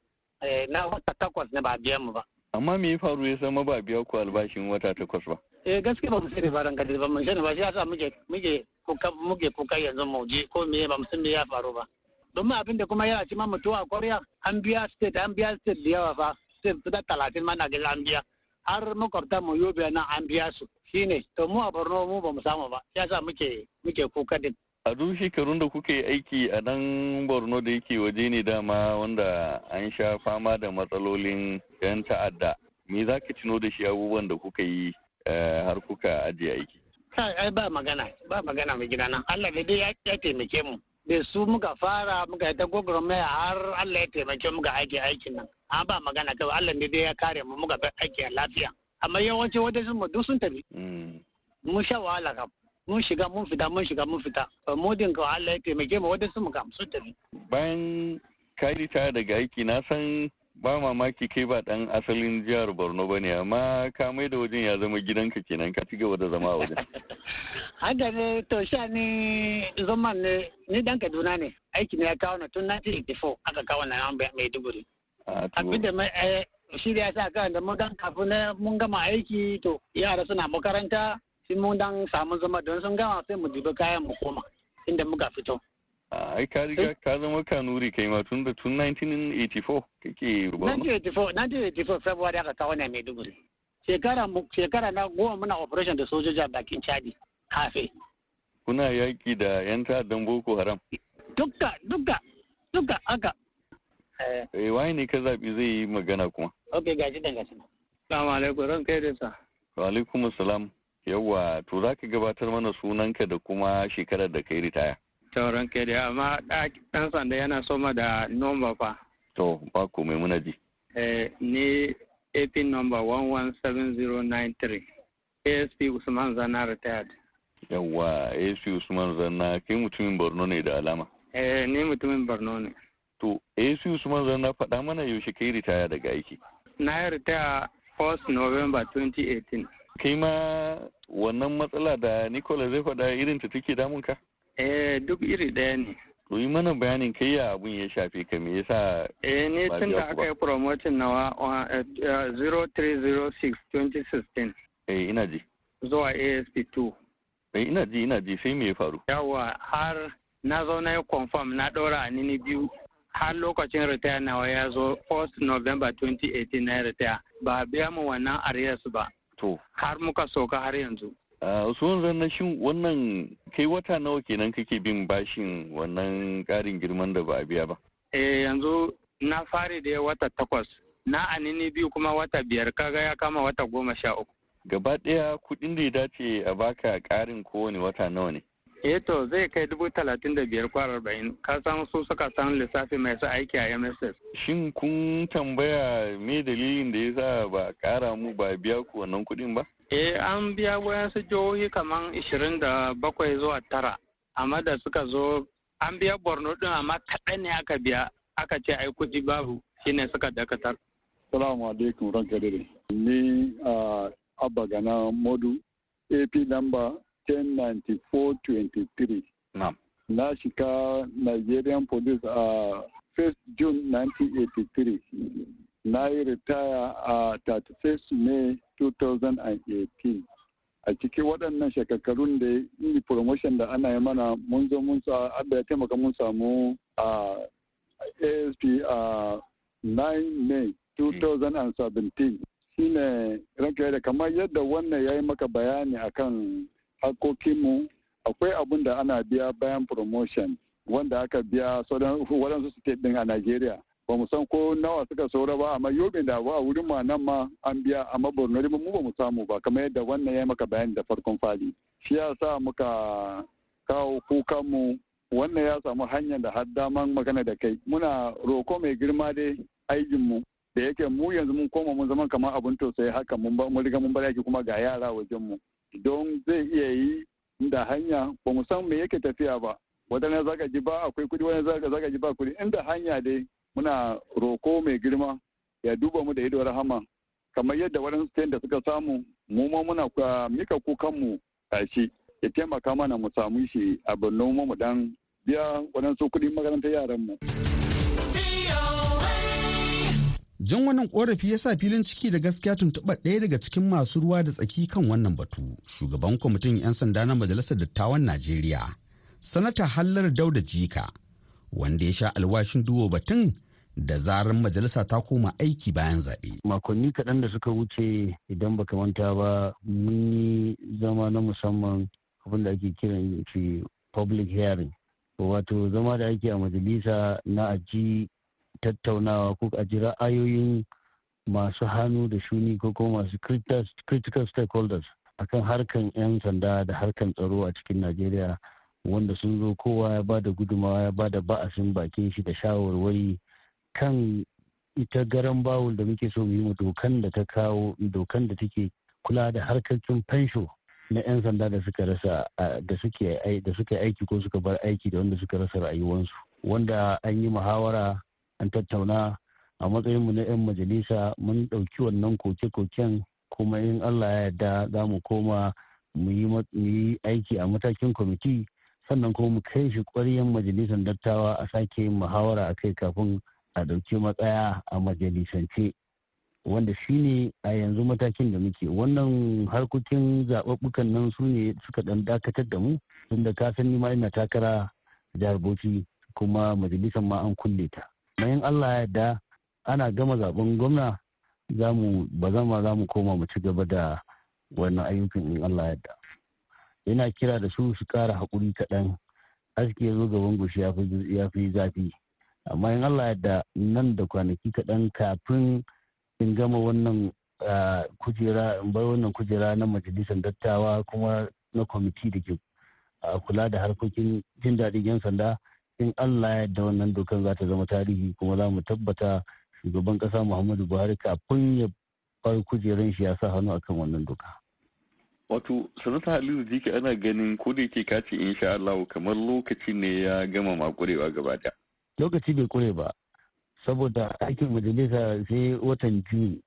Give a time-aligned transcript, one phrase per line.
[0.70, 2.24] Na wata takwas ne ba biya mu ba.
[2.54, 5.40] Amma me ya faru ya sama ba biya ku albashin wata takwas ba?
[5.66, 7.08] Eh gaskiya ba mu sani ba ranka ba.
[7.08, 10.86] Mu sani ba shi yasa muke muke kuka muke kuka yanzu mu je ko me
[10.88, 11.88] ba mu san me ya faru ba.
[12.36, 15.90] domin abin da kuma yana cima mutuwa kwarya an biya state an biya state da
[15.90, 16.36] yawa fa.
[16.60, 18.22] State fita talatin mana ga an biya.
[18.64, 20.68] Har makwabta mu yobe nan an biya su.
[20.92, 22.82] Shine to mu a borno mu ba mu samu ba.
[22.96, 24.56] Ya sa muke muke kuka din.
[24.86, 28.98] A duk shekarun da kuka yi aiki a nan borno da yake waje ne dama
[28.98, 32.56] wanda an sha fama da matsalolin yan ta'adda
[32.90, 34.92] me za ka tuno da shi abubuwan da kuka yi
[35.28, 36.80] har kuka ajiye aiki?
[37.18, 40.78] Ai ba magana ba magana mai gidana Allah da dai ya taimake mu.
[41.08, 44.98] Da su muka fara muka yi ta gwagwarmaya har Allah ya taimake mu ga aiki
[45.00, 45.46] aikin nan.
[45.70, 48.70] An ba magana kawai Allah ne dai ya kare mu muka aiki a lafiya.
[49.04, 50.66] Amma yawanci wadansu mu duk sun tafi.
[51.64, 52.50] Mun sha wahala kam.
[52.88, 54.46] Mun shiga mun fita mun shiga mun fita.
[54.76, 57.16] Mu din ka Allah ya taimake mu wadansu mu kam sun tafi.
[57.50, 58.20] Bayan
[58.60, 60.30] ka ritaya daga aiki na san
[60.62, 64.64] ba mamaki kai ba dan asalin jihar borno ba ne amma ka mai da wajen
[64.66, 66.78] ya zama gidanka kenan ka ci gaba da zama a wajen.
[67.82, 72.38] Haka ne to sha ni zaman ne ni dan kaduna ne aiki ne ya kawo
[72.38, 74.86] na tun 1984 aka kawo na mai duguri
[75.28, 76.10] abin da mai
[76.84, 80.48] shi da ya sa kan da mun dan kafin mun gama aiki to yara suna
[80.48, 84.42] makaranta sai mun dan samu zama don sun gama sai mu dubi kayan mu koma
[84.88, 85.60] inda muka fito.
[86.12, 91.34] Ai ka riga ka zama kanuri kai ma tun da tun 1984 kake rubar 1984
[91.34, 93.34] 1984 February aka kawo ne Maiduguri.
[93.88, 97.16] Shekara shekara na goma muna operation da sojoji a bakin Chadi
[97.50, 97.90] hafe.
[98.66, 100.80] Kuna yaki da yan ta'addan Boko Haram?
[101.38, 102.20] Dukka dukka
[102.74, 103.32] dukka aka
[104.54, 104.70] eh.
[104.72, 106.52] Wai ne ka zabi zai yi magana kuma?
[106.74, 107.56] Okay gaji dan gaji
[108.10, 109.32] Assalamu alaikum ran kai da sa.
[109.78, 110.70] Wa alaikum assalam
[111.06, 114.98] yawa to zaka gabatar mana sunanka da kuma shekarar da kai ritaya
[115.34, 116.40] sauran kai da amma
[116.94, 118.98] ɗan sanda yana soma da nomba fa.
[119.36, 120.54] To, ba komai muna ji.
[120.96, 121.94] Eh, ni
[122.36, 124.84] AP number 117093.
[125.46, 127.08] ASP Usman Zanna retired.
[127.70, 131.08] Yawwa, ASP Usman Zanna kai mutumin Borno ne da alama.
[131.34, 132.74] Eh, ni mutumin Borno ne.
[133.22, 136.38] To, ASP Usman Zanna faɗa mana yaushe kai ritaya daga aiki.
[136.80, 139.66] Na yi ritaya 1st November 2018.
[140.00, 140.78] Kai ma
[141.10, 144.18] wannan matsala da Nicola zai faɗa irin ta take damunka?
[144.58, 145.96] Eh duk iri ɗaya ne.
[146.30, 149.92] To yi mana bayanin kai ya abun ya shafe ka me yasa Eh ne tun
[149.92, 151.36] da aka yi promotion nawa
[152.00, 154.54] 0306 2016.
[154.88, 155.42] Eh ina ji.
[155.84, 156.94] Zuwa ASP 2.
[157.54, 159.02] Eh ina ji ina ji sai me ya faru?
[159.10, 159.98] Yawa har
[160.44, 162.70] na zo na yi confirm na ɗora a nini biyu
[163.14, 168.40] har lokacin ritaya nawa ya zo 1st November 2018 na ritaya ba biya mu wannan
[168.48, 169.08] arrears ba.
[169.42, 169.58] To.
[169.72, 171.12] Har muka soka har yanzu.
[171.42, 177.24] Usman zanna shin wannan kai wata nawa kenan kake bin bashin wannan ƙarin girman da
[177.24, 177.78] ba a biya ba?
[178.14, 180.68] Eh yanzu na fari da wata takwas
[181.06, 184.32] na anini biyu kuma wata biyar kaga ya kama wata goma sha uku.
[184.68, 188.42] Gaba ɗaya kuɗin da ya dace a baka ƙarin kowane wata nawa ne?
[188.84, 192.58] Eh to zai kai dubu talatin da biyar kwar arba'in ka san su suka san
[192.58, 194.16] lissafi mai sa aiki a MSS.
[194.46, 199.00] Shin kun tambaya me dalilin da ya sa ba a ƙara mu ba biya ku
[199.06, 199.62] wannan kuɗin ba?
[199.92, 203.96] Eh an biya wayansu jihohi kaman ishirin da bakwai zuwa tara
[204.36, 205.46] amma da suka zo
[205.82, 210.08] an biya borno din amma kaɗan ne aka biya aka ce ai kuɗi babu shine
[210.12, 210.76] suka dakatar.
[211.32, 212.66] Salamu alaikum ranka dare.
[212.90, 214.10] Ni a
[214.42, 215.62] Abba Gana Modu
[216.12, 216.92] AP number
[217.32, 219.24] 109423.
[220.10, 222.82] Na shiga Nigerian Police a
[223.18, 225.00] 1st June 1983.
[225.86, 230.22] Na yi ritaya a 36 May 2018
[230.88, 232.46] a cikin waɗannan shekarun da
[232.80, 236.76] yi promotion da ana yi mana mun zo mun sa abda ya taimaka mun samu
[236.98, 237.36] a
[238.22, 239.40] asp a
[239.84, 242.38] 9 may 2017
[242.76, 246.66] shine ranka da kamar yadda wannan ya yi maka bayani akan
[247.02, 247.88] hakokinmu
[248.26, 253.78] akwai abun da ana biya bayan promotion wanda aka biya waɗansu state ɗin a nigeria.
[254.08, 257.02] Ba mu san ko nawa suka saura ba amma yobin da ba a wurin ma
[257.04, 260.46] nan ma an biya amma borno mu ba mu samu ba kamar yadda wannan ya
[260.46, 263.46] maka bayani da farkon fali shi ya sa muka
[263.88, 264.98] kawo kukan mu
[265.32, 267.78] wannan ya samu hanyar da har daman magana da kai.
[267.88, 269.56] Muna roko mai girma dai
[269.90, 270.42] aikin mu
[270.76, 274.14] da yake mu yanzu mun koma mun zama kamar abun tausayi haka mun riga mun
[274.14, 275.58] bar yaki kuma ga yara wajen mu
[276.04, 277.26] don zai iya yi
[277.70, 278.34] da hanya.
[278.46, 279.78] Ba mu san me yake tafiya ba.
[280.10, 283.46] Wadanda zaka ji ba akwai kuɗi wani zaka zaka ji ba kuɗi inda hanya dai
[283.76, 285.40] muna roko mai girma
[285.84, 287.02] ya duba mu da ido rahama.
[287.56, 290.08] Kamar yadda waɗansu da suka samu mu ma muna
[290.50, 291.40] mika kukanmu
[291.94, 296.92] shi ya taimaka mana mu samu shi a birnin mu dan biya waɗansu kuɗin makarantar
[296.92, 297.38] yaran mu.
[300.64, 304.44] Jan wannan korafi ya sa filin ciki da gaskiya tuntuɓa ɗaya daga cikin masu ruwa
[304.44, 305.62] da tsaki kan wannan batu.
[305.88, 308.94] Shugaban kwamitin 'yan sanda na Majalisar Dattawan Najeriya,
[309.40, 311.10] Sanata Hallar Dauda Jika,
[311.74, 313.54] wanda ya sha alwashin duwo batun
[313.98, 316.60] da zarar majalisa ta koma aiki bayan zaɓe.
[316.64, 322.08] Makonni kaɗan da suka wuce idan baka manta ba mun yi zama na musamman
[322.46, 324.94] abin da ake kiran shi public hearing.
[325.40, 328.30] Wato zama da ake a majalisa na aji
[328.82, 330.84] tattaunawa ko a ji ra'ayoyin
[331.48, 333.38] masu hannu da shuni ko kuma masu
[334.06, 335.06] critical stakeholders
[335.40, 338.58] akan harkan 'yan sanda da harkan tsaro a cikin najeriya
[339.06, 342.54] wanda sun zo kowa ya ba da gudumawa ya ba da ba'asin bakin shi da
[342.54, 343.40] shawarwari
[343.94, 344.46] kan
[344.96, 348.92] ita garan bawul da muke so mu dokan da ta kawo dokan da take
[349.26, 350.68] kula da harkokin fensho
[351.12, 352.46] na 'yan sanda da suka rasa
[352.86, 356.32] da suke aiki ko suka bar aiki da wanda suka rasa rayuwansu.
[356.64, 358.22] Wanda an yi muhawara
[358.62, 359.36] an tattauna.
[359.82, 365.08] A matsayinmu na 'yan majalisa mun ɗauki wannan koke-koken kuma in allah ya yarda za
[365.08, 365.74] mu koma
[366.16, 366.30] mu
[366.74, 368.66] yi aiki a matakin kwamiti.
[369.10, 373.42] Sannan kuma mu kai shi ƙwaryen majalisar dattawa a sake yin muhawara a kai kafin
[373.76, 375.94] a ɗauki matsaya a majalisance
[376.66, 378.86] wanda shi ne a yanzu matakin da muke.
[378.86, 382.98] Wannan harkokin zaɓuɓɓukan nan su ne suka ɗan dakatar da mu
[383.30, 384.92] tunda ka san ma ina takara
[385.38, 386.06] jihar bauchi
[386.38, 388.11] kuma majalisar ma an kulle ta.
[388.48, 389.40] In allah ya yarda
[389.86, 391.18] ana gama zaɓen gwamna
[391.78, 394.22] za mu ba zama za mu koma mu ci gaba da
[394.78, 396.14] wannan ayyukan in allah ya yarda.
[397.06, 399.18] Yana kira da su su kara haƙuri kaɗan.
[399.78, 402.12] Aski ya zo gaban goshi ya fi zafi.
[402.70, 405.84] Amma in allah yadda nan da kwanaki kaɗan kafin
[406.40, 407.32] in gama wannan
[408.20, 412.58] kujera in bar wannan kujera na majalisar dattawa kuma na kwamiti da ke
[413.46, 415.58] kula da harkokin jin daɗin 'yan sanda
[416.02, 419.44] in allah yadda wannan dokan za ta zama tarihi kuma za mu tabbata
[419.82, 421.88] shugaban ƙasa muhammadu buhari kafin ya
[422.44, 424.48] bar kujeran shi ya sa hannu akan wannan doka.
[425.50, 430.22] wato sanata halilu jiki ana ganin ko da yake kace insha Allah kamar lokaci ne
[430.22, 431.72] ya gama makurewa gaba da
[432.20, 433.12] lokaci bai kure ba
[433.86, 436.62] saboda aikin majalisa sai watan jun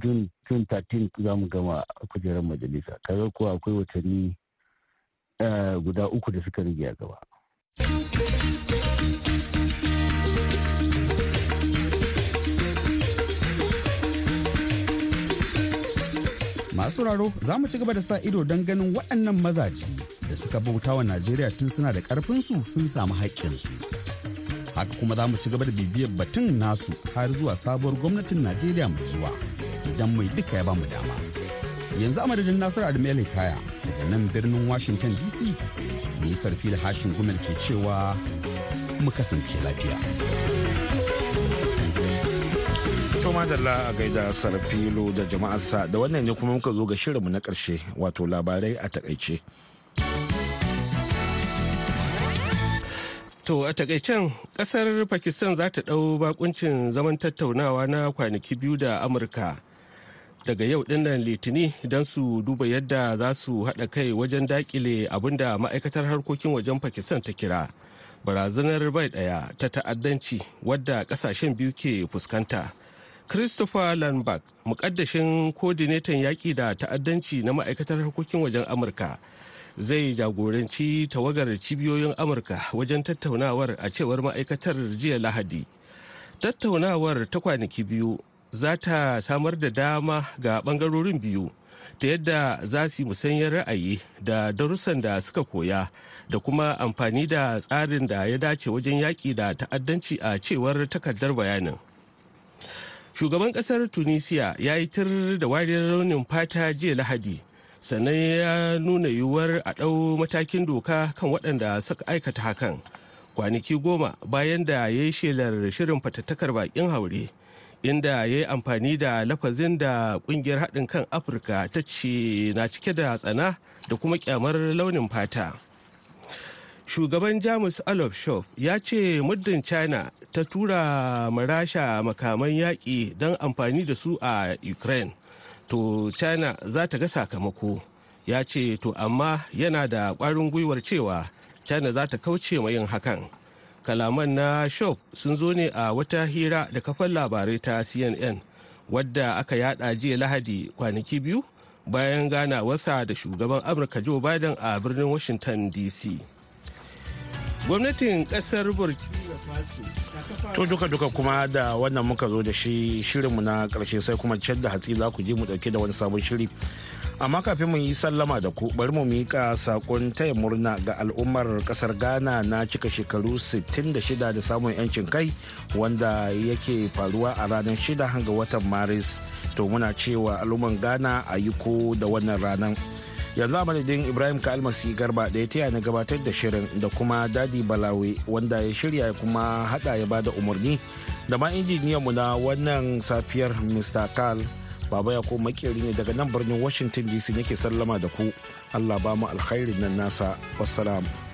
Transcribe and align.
jun 0.00 0.28
13 0.50 1.10
za 1.18 1.36
mu 1.36 1.48
gama 1.48 1.84
kujerar 2.08 2.42
majalisa. 2.42 2.98
Kaga 3.02 3.30
ko 3.30 3.48
akwai 3.50 3.74
watanni 3.76 4.36
guda 5.82 6.08
uku 6.08 6.30
da 6.32 6.42
suka 6.44 6.62
rige 6.62 6.86
a 6.88 6.94
gaba. 6.94 7.18
Masu 16.78 17.04
raro 17.04 17.32
za 17.42 17.58
mu 17.58 17.68
ci 17.68 17.78
gaba 17.78 17.92
da 17.94 18.00
sa 18.02 18.16
ido 18.22 18.44
don 18.44 18.64
ganin 18.64 18.94
waɗannan 18.96 19.36
mazaje 19.42 19.84
da 20.28 20.34
suka 20.36 20.60
bauta 20.60 20.94
wa 20.94 21.04
najeriya 21.04 21.50
tun 21.50 21.68
suna 21.70 21.92
da 21.92 22.00
ƙarfinsu 22.00 22.64
sun 22.72 22.88
samu 22.88 23.14
haƙƙinsu. 23.14 23.68
Haka 24.74 24.94
kuma 25.00 25.14
za 25.14 25.26
mu 25.26 25.36
ci 25.36 25.50
gaba 25.50 25.64
da 25.64 25.72
bibiyar 25.72 26.10
batun 26.16 26.58
nasu 26.58 26.92
har 27.14 27.28
zuwa 27.28 27.56
sabuwar 27.56 27.94
gwamnatin 28.00 28.42
najeriya 28.42 28.88
mai 28.88 29.04
zuwa 29.12 29.30
idan 29.90 30.16
mai 30.16 30.28
duka 30.36 30.56
ya 30.56 30.64
ba 30.64 30.74
mu 30.74 30.86
dama. 30.86 31.47
Yanzu 32.00 32.20
a 32.22 32.26
madadin 32.26 32.58
nasiru 32.58 32.86
adamu 32.86 33.24
kaya 33.34 33.58
daga 33.86 34.04
nan 34.10 34.28
birnin 34.32 34.68
washington 34.68 35.16
dc 35.24 35.38
nisar 36.22 36.52
fili 36.60 36.76
hashin 36.76 37.12
gumel 37.14 37.38
ke 37.44 37.52
cewa 37.58 38.16
mu 39.00 39.10
kasance 39.10 39.56
lafiya. 39.64 39.98
To 43.22 43.32
madalla 43.32 43.88
a 43.88 43.92
gaida 43.92 44.32
sarfilo 44.32 45.12
da 45.14 45.24
jama'arsa 45.24 45.86
da 45.92 45.98
wannan 45.98 46.24
ne 46.24 46.34
kuma 46.34 46.52
muka 46.54 46.72
zo 46.72 46.84
ga 46.86 46.94
shirinmu 46.96 47.28
na 47.30 47.40
ƙarshe 47.40 47.76
wato 47.96 48.26
labarai 48.26 48.76
a 48.80 48.88
taƙaice. 48.88 49.40
To 53.44 53.64
a 53.64 53.72
takaicen 53.74 54.32
ƙasar 54.56 55.06
Pakistan 55.08 55.56
za 55.56 55.68
ta 55.68 55.80
ɗau 55.82 56.18
bakuncin 56.18 56.90
zaman 56.92 57.18
tattaunawa 57.18 57.86
na 57.88 58.12
kwanaki 58.12 58.54
biyu 58.56 58.76
da 58.76 59.00
Amurka 59.04 59.58
daga 60.46 60.64
yau 60.64 60.82
ɗin 60.84 61.02
nan 61.02 61.22
litini 61.24 61.72
don 61.84 62.04
su 62.04 62.42
duba 62.42 62.66
yadda 62.66 63.16
za 63.16 63.34
su 63.34 63.64
haɗa 63.64 63.86
kai 63.90 64.12
wajen 64.12 64.46
daƙile 64.46 65.06
abin 65.10 65.36
da 65.36 65.58
ma'aikatar 65.58 66.04
harkokin 66.06 66.52
wajen 66.52 66.80
Pakistan 66.80 67.20
ta 67.22 67.32
kira 67.32 67.68
barazanar 68.24 68.90
bai 68.92 69.08
ɗaya 69.08 69.56
ta 69.58 69.68
ta'addanci 69.68 70.40
wadda 70.62 71.04
ƙasashen 71.04 71.54
biyu 71.56 71.72
ke 71.72 72.06
fuskanta. 72.10 72.72
Christopher 73.28 73.94
Landberg, 73.96 74.40
mukaddashin 74.64 75.52
kodinetan 75.52 76.16
yaƙi 76.22 76.54
da 76.54 76.74
ta'addanci 76.74 77.42
na 77.44 77.52
ma'aikatar 77.52 78.00
harkokin 78.00 78.40
wajen 78.40 78.64
Amurka, 78.68 79.18
zai 79.78 80.14
jagoranci 80.14 81.06
tawagar 81.08 81.48
cibiyoyin 81.60 82.14
Amurka 82.16 82.56
wajen 82.72 83.02
tattaunawar 83.04 83.76
a 83.78 83.90
cewar 83.90 84.22
ma'aikatar 84.22 84.74
jiya 84.96 85.18
Lahadi. 85.20 85.66
Tattaunawar 86.40 87.28
ta 87.30 87.38
kwanaki 87.40 87.84
biyu 87.84 88.18
za 88.52 88.76
ta 88.76 89.20
samar 89.20 89.56
da 89.58 89.70
dama 89.70 90.24
ga 90.38 90.60
ɓangarorin 90.60 91.20
biyu 91.20 91.50
ta 91.98 92.06
yadda 92.06 92.60
za 92.66 92.88
su 92.88 93.02
yi 93.02 93.08
musanyar 93.08 93.52
ra'ayi 93.52 94.00
da 94.20 94.52
darussan 94.52 95.00
da 95.00 95.20
suka 95.20 95.44
koya 95.44 95.90
da 96.30 96.38
kuma 96.38 96.76
amfani 96.78 97.26
da 97.26 97.60
tsarin 97.60 98.06
da 98.06 98.24
ya 98.26 98.38
dace 98.38 98.70
wajen 98.70 99.00
yaƙi 99.00 99.34
da 99.34 99.54
ta'addanci 99.54 100.18
a 100.22 100.38
cewar 100.38 100.88
takardar 100.88 101.34
bayanin. 101.34 101.78
shugaban 103.18 103.50
ƙasar 103.52 103.90
tunisia 103.90 104.54
ya 104.58 104.74
yi 104.78 104.86
tir 104.86 105.38
da 105.38 105.46
wariyar 105.48 105.90
launin 105.90 106.24
fata 106.24 106.70
jiya 106.72 106.94
lahadi 106.94 107.40
sannan 107.80 108.14
ya 108.14 108.78
nuna 108.78 109.08
yiwuwar 109.08 109.58
a 109.64 109.72
ɗau 109.74 110.14
matakin 110.18 110.62
doka 110.66 111.10
kan 111.18 111.30
waɗanda 111.30 111.82
suka 111.82 112.04
aikata 112.06 112.42
hakan 112.42 112.78
kwanaki 113.34 113.74
goma 113.74 114.14
bayan 114.26 114.64
da 114.64 114.86
ya 114.86 114.86
yi 114.86 115.10
shelar 115.12 115.50
shirin 115.74 116.00
fatattakar 116.00 116.52
bakin 116.54 116.86
haure 116.90 117.26
inda 117.82 118.08
ya 118.08 118.24
yi 118.24 118.44
amfani 118.44 118.96
da 118.96 119.24
lafazin 119.24 119.78
da 119.78 120.18
ƙungiyar 120.26 120.58
haɗin 120.58 120.86
kan 120.86 121.06
afirka 121.10 121.68
ta 121.72 121.80
ce 121.82 122.52
na 122.54 122.66
cike 122.68 122.92
da 122.94 123.16
tsana 123.18 123.56
da 123.88 123.96
kuma 123.96 124.18
kyamar 124.18 124.54
launin 124.74 125.08
fata. 125.08 125.54
Shugaban 126.86 127.40
jamus 127.40 127.80
alof 127.86 128.14
shop 128.14 128.44
ya 128.56 128.78
ce 128.78 129.20
muddin 129.20 129.62
china 129.62 130.10
ta 130.32 130.42
tura 130.44 131.30
marasha 131.30 132.02
makaman 132.02 132.50
yaƙi 132.56 133.16
don 133.18 133.36
amfani 133.36 133.84
da 133.86 133.94
su 133.94 134.18
a 134.20 134.56
ukraine 134.62 135.12
to 135.68 136.10
china 136.16 136.56
za 136.66 136.86
ta 136.86 136.98
ga 136.98 137.06
sakamako. 137.06 137.80
Ya 138.26 138.42
ce 138.42 138.76
to 138.76 138.92
amma 138.96 139.44
yana 139.54 139.88
da 139.88 140.14
ƙwarin 140.14 140.50
gwiwar 140.50 140.82
cewa 140.82 141.28
china 141.64 141.92
za 141.92 142.06
ta 142.06 142.16
kauce 142.16 142.58
ma 142.60 142.70
yin 142.70 142.86
hakan. 142.86 143.37
Kalaman 143.88 144.28
na 144.36 144.68
shop 144.68 144.98
sun 145.16 145.32
zo 145.36 145.52
ne 145.56 145.70
a 145.72 145.92
wata 145.96 146.26
hira 146.28 146.68
da 146.72 146.80
kafar 146.84 147.08
labarai 147.08 147.56
ta 147.56 147.80
cnn 147.80 148.36
wadda 148.92 149.36
aka 149.40 149.56
yada 149.56 149.94
jiya 149.96 150.16
lahadi 150.20 150.68
kwanaki 150.76 151.20
biyu 151.20 151.40
bayan 151.88 152.28
ganawarsa 152.28 153.06
da 153.08 153.14
shugaban 153.16 153.64
amurka 153.64 154.04
joe 154.04 154.20
biden 154.20 154.52
a 154.60 154.76
birnin 154.80 155.08
washington 155.08 155.70
dc 155.72 156.20
gwamnatin 157.66 158.28
ƙasar 158.28 158.68
burkina 158.76 159.36
faso 159.48 160.08
To 160.54 160.66
duka 160.66 160.88
duka 160.88 161.08
kuma 161.08 161.46
da 161.48 161.74
wannan 161.76 162.04
muka 162.04 162.28
zo 162.28 162.42
da 162.42 162.52
shi 162.52 163.02
shirinmu 163.02 163.40
na 163.42 163.66
ƙarshe 163.68 164.00
sai 164.02 164.16
kuma 164.16 164.38
can 164.38 164.60
da 164.60 164.68
hatsi 164.70 164.94
za 164.94 165.10
ku 165.10 165.22
je 165.22 165.34
mu 165.34 165.44
ɗauke 165.44 165.70
da 165.72 165.78
wani 165.78 165.92
sabon 165.92 166.20
shiri. 166.20 166.48
Amma 167.20 167.42
kafin 167.42 167.66
mu 167.66 167.76
yi 167.76 167.94
sallama 167.94 168.38
da 168.40 168.50
ku 168.54 168.70
bari 168.78 168.92
mu 168.94 169.02
mika 169.04 169.50
saƙon 169.58 170.14
taya 170.14 170.34
murna 170.38 170.78
ga 170.78 170.94
al'ummar 171.02 171.58
ƙasar 171.66 171.98
Ghana 171.98 172.42
na 172.46 172.62
cika 172.64 172.86
shekaru 172.86 173.42
66 173.42 174.14
da 174.14 174.38
samun 174.40 174.70
'yancin 174.78 175.10
kai 175.10 175.32
wanda 175.74 176.30
yake 176.30 176.86
faruwa 176.94 177.34
a 177.34 177.48
ranar 177.50 177.74
6 177.74 177.98
ga 177.98 178.30
watan 178.30 178.62
Maris. 178.70 179.18
To 179.58 179.66
muna 179.66 179.90
cewa 179.98 180.38
al'ummar 180.46 180.78
Ghana 180.78 181.24
a 181.26 181.38
yi 181.42 181.50
ko 181.58 181.94
da 181.98 182.06
wannan 182.06 182.38
ranar. 182.38 182.78
yanzu 183.38 183.54
a 183.58 183.64
madadin 183.66 184.02
ibrahim 184.10 184.38
kalmasi 184.42 184.94
garba 184.94 185.30
da 185.30 185.38
ya 185.38 185.46
taya 185.46 185.70
na 185.70 185.78
gabatar 185.80 186.18
da 186.24 186.32
shirin 186.34 186.66
da 186.80 186.88
kuma 186.90 187.28
daɗi 187.30 187.62
balawe 187.62 188.14
wanda 188.26 188.58
ya 188.62 188.74
shirya 188.74 189.12
kuma 189.14 189.62
hada 189.66 189.94
ya 189.94 190.06
ba 190.06 190.18
da 190.22 190.30
umarni 190.34 190.74
da 191.30 191.38
ma 191.38 191.50
injiniyanmu 191.54 192.10
na 192.14 192.34
wannan 192.34 192.98
safiyar 192.98 193.54
mr 193.62 194.10
karl 194.14 194.42
baba 194.90 195.12
ya 195.12 195.22
ko 195.22 195.38
makeri 195.38 195.80
ne 195.84 195.92
daga 195.92 196.12
nan 196.16 196.32
birnin 196.32 196.60
washington 196.62 197.04
dc 197.06 197.36
nake 197.36 197.56
sallama 197.56 197.98
da 198.00 198.08
ku. 198.08 198.32
Allah 198.72 198.98
ba 198.98 199.16
mu 199.16 199.26
alkhairin 199.28 199.80
nan 199.80 199.96
nasa. 199.96 200.36
Wassalam. 200.58 201.27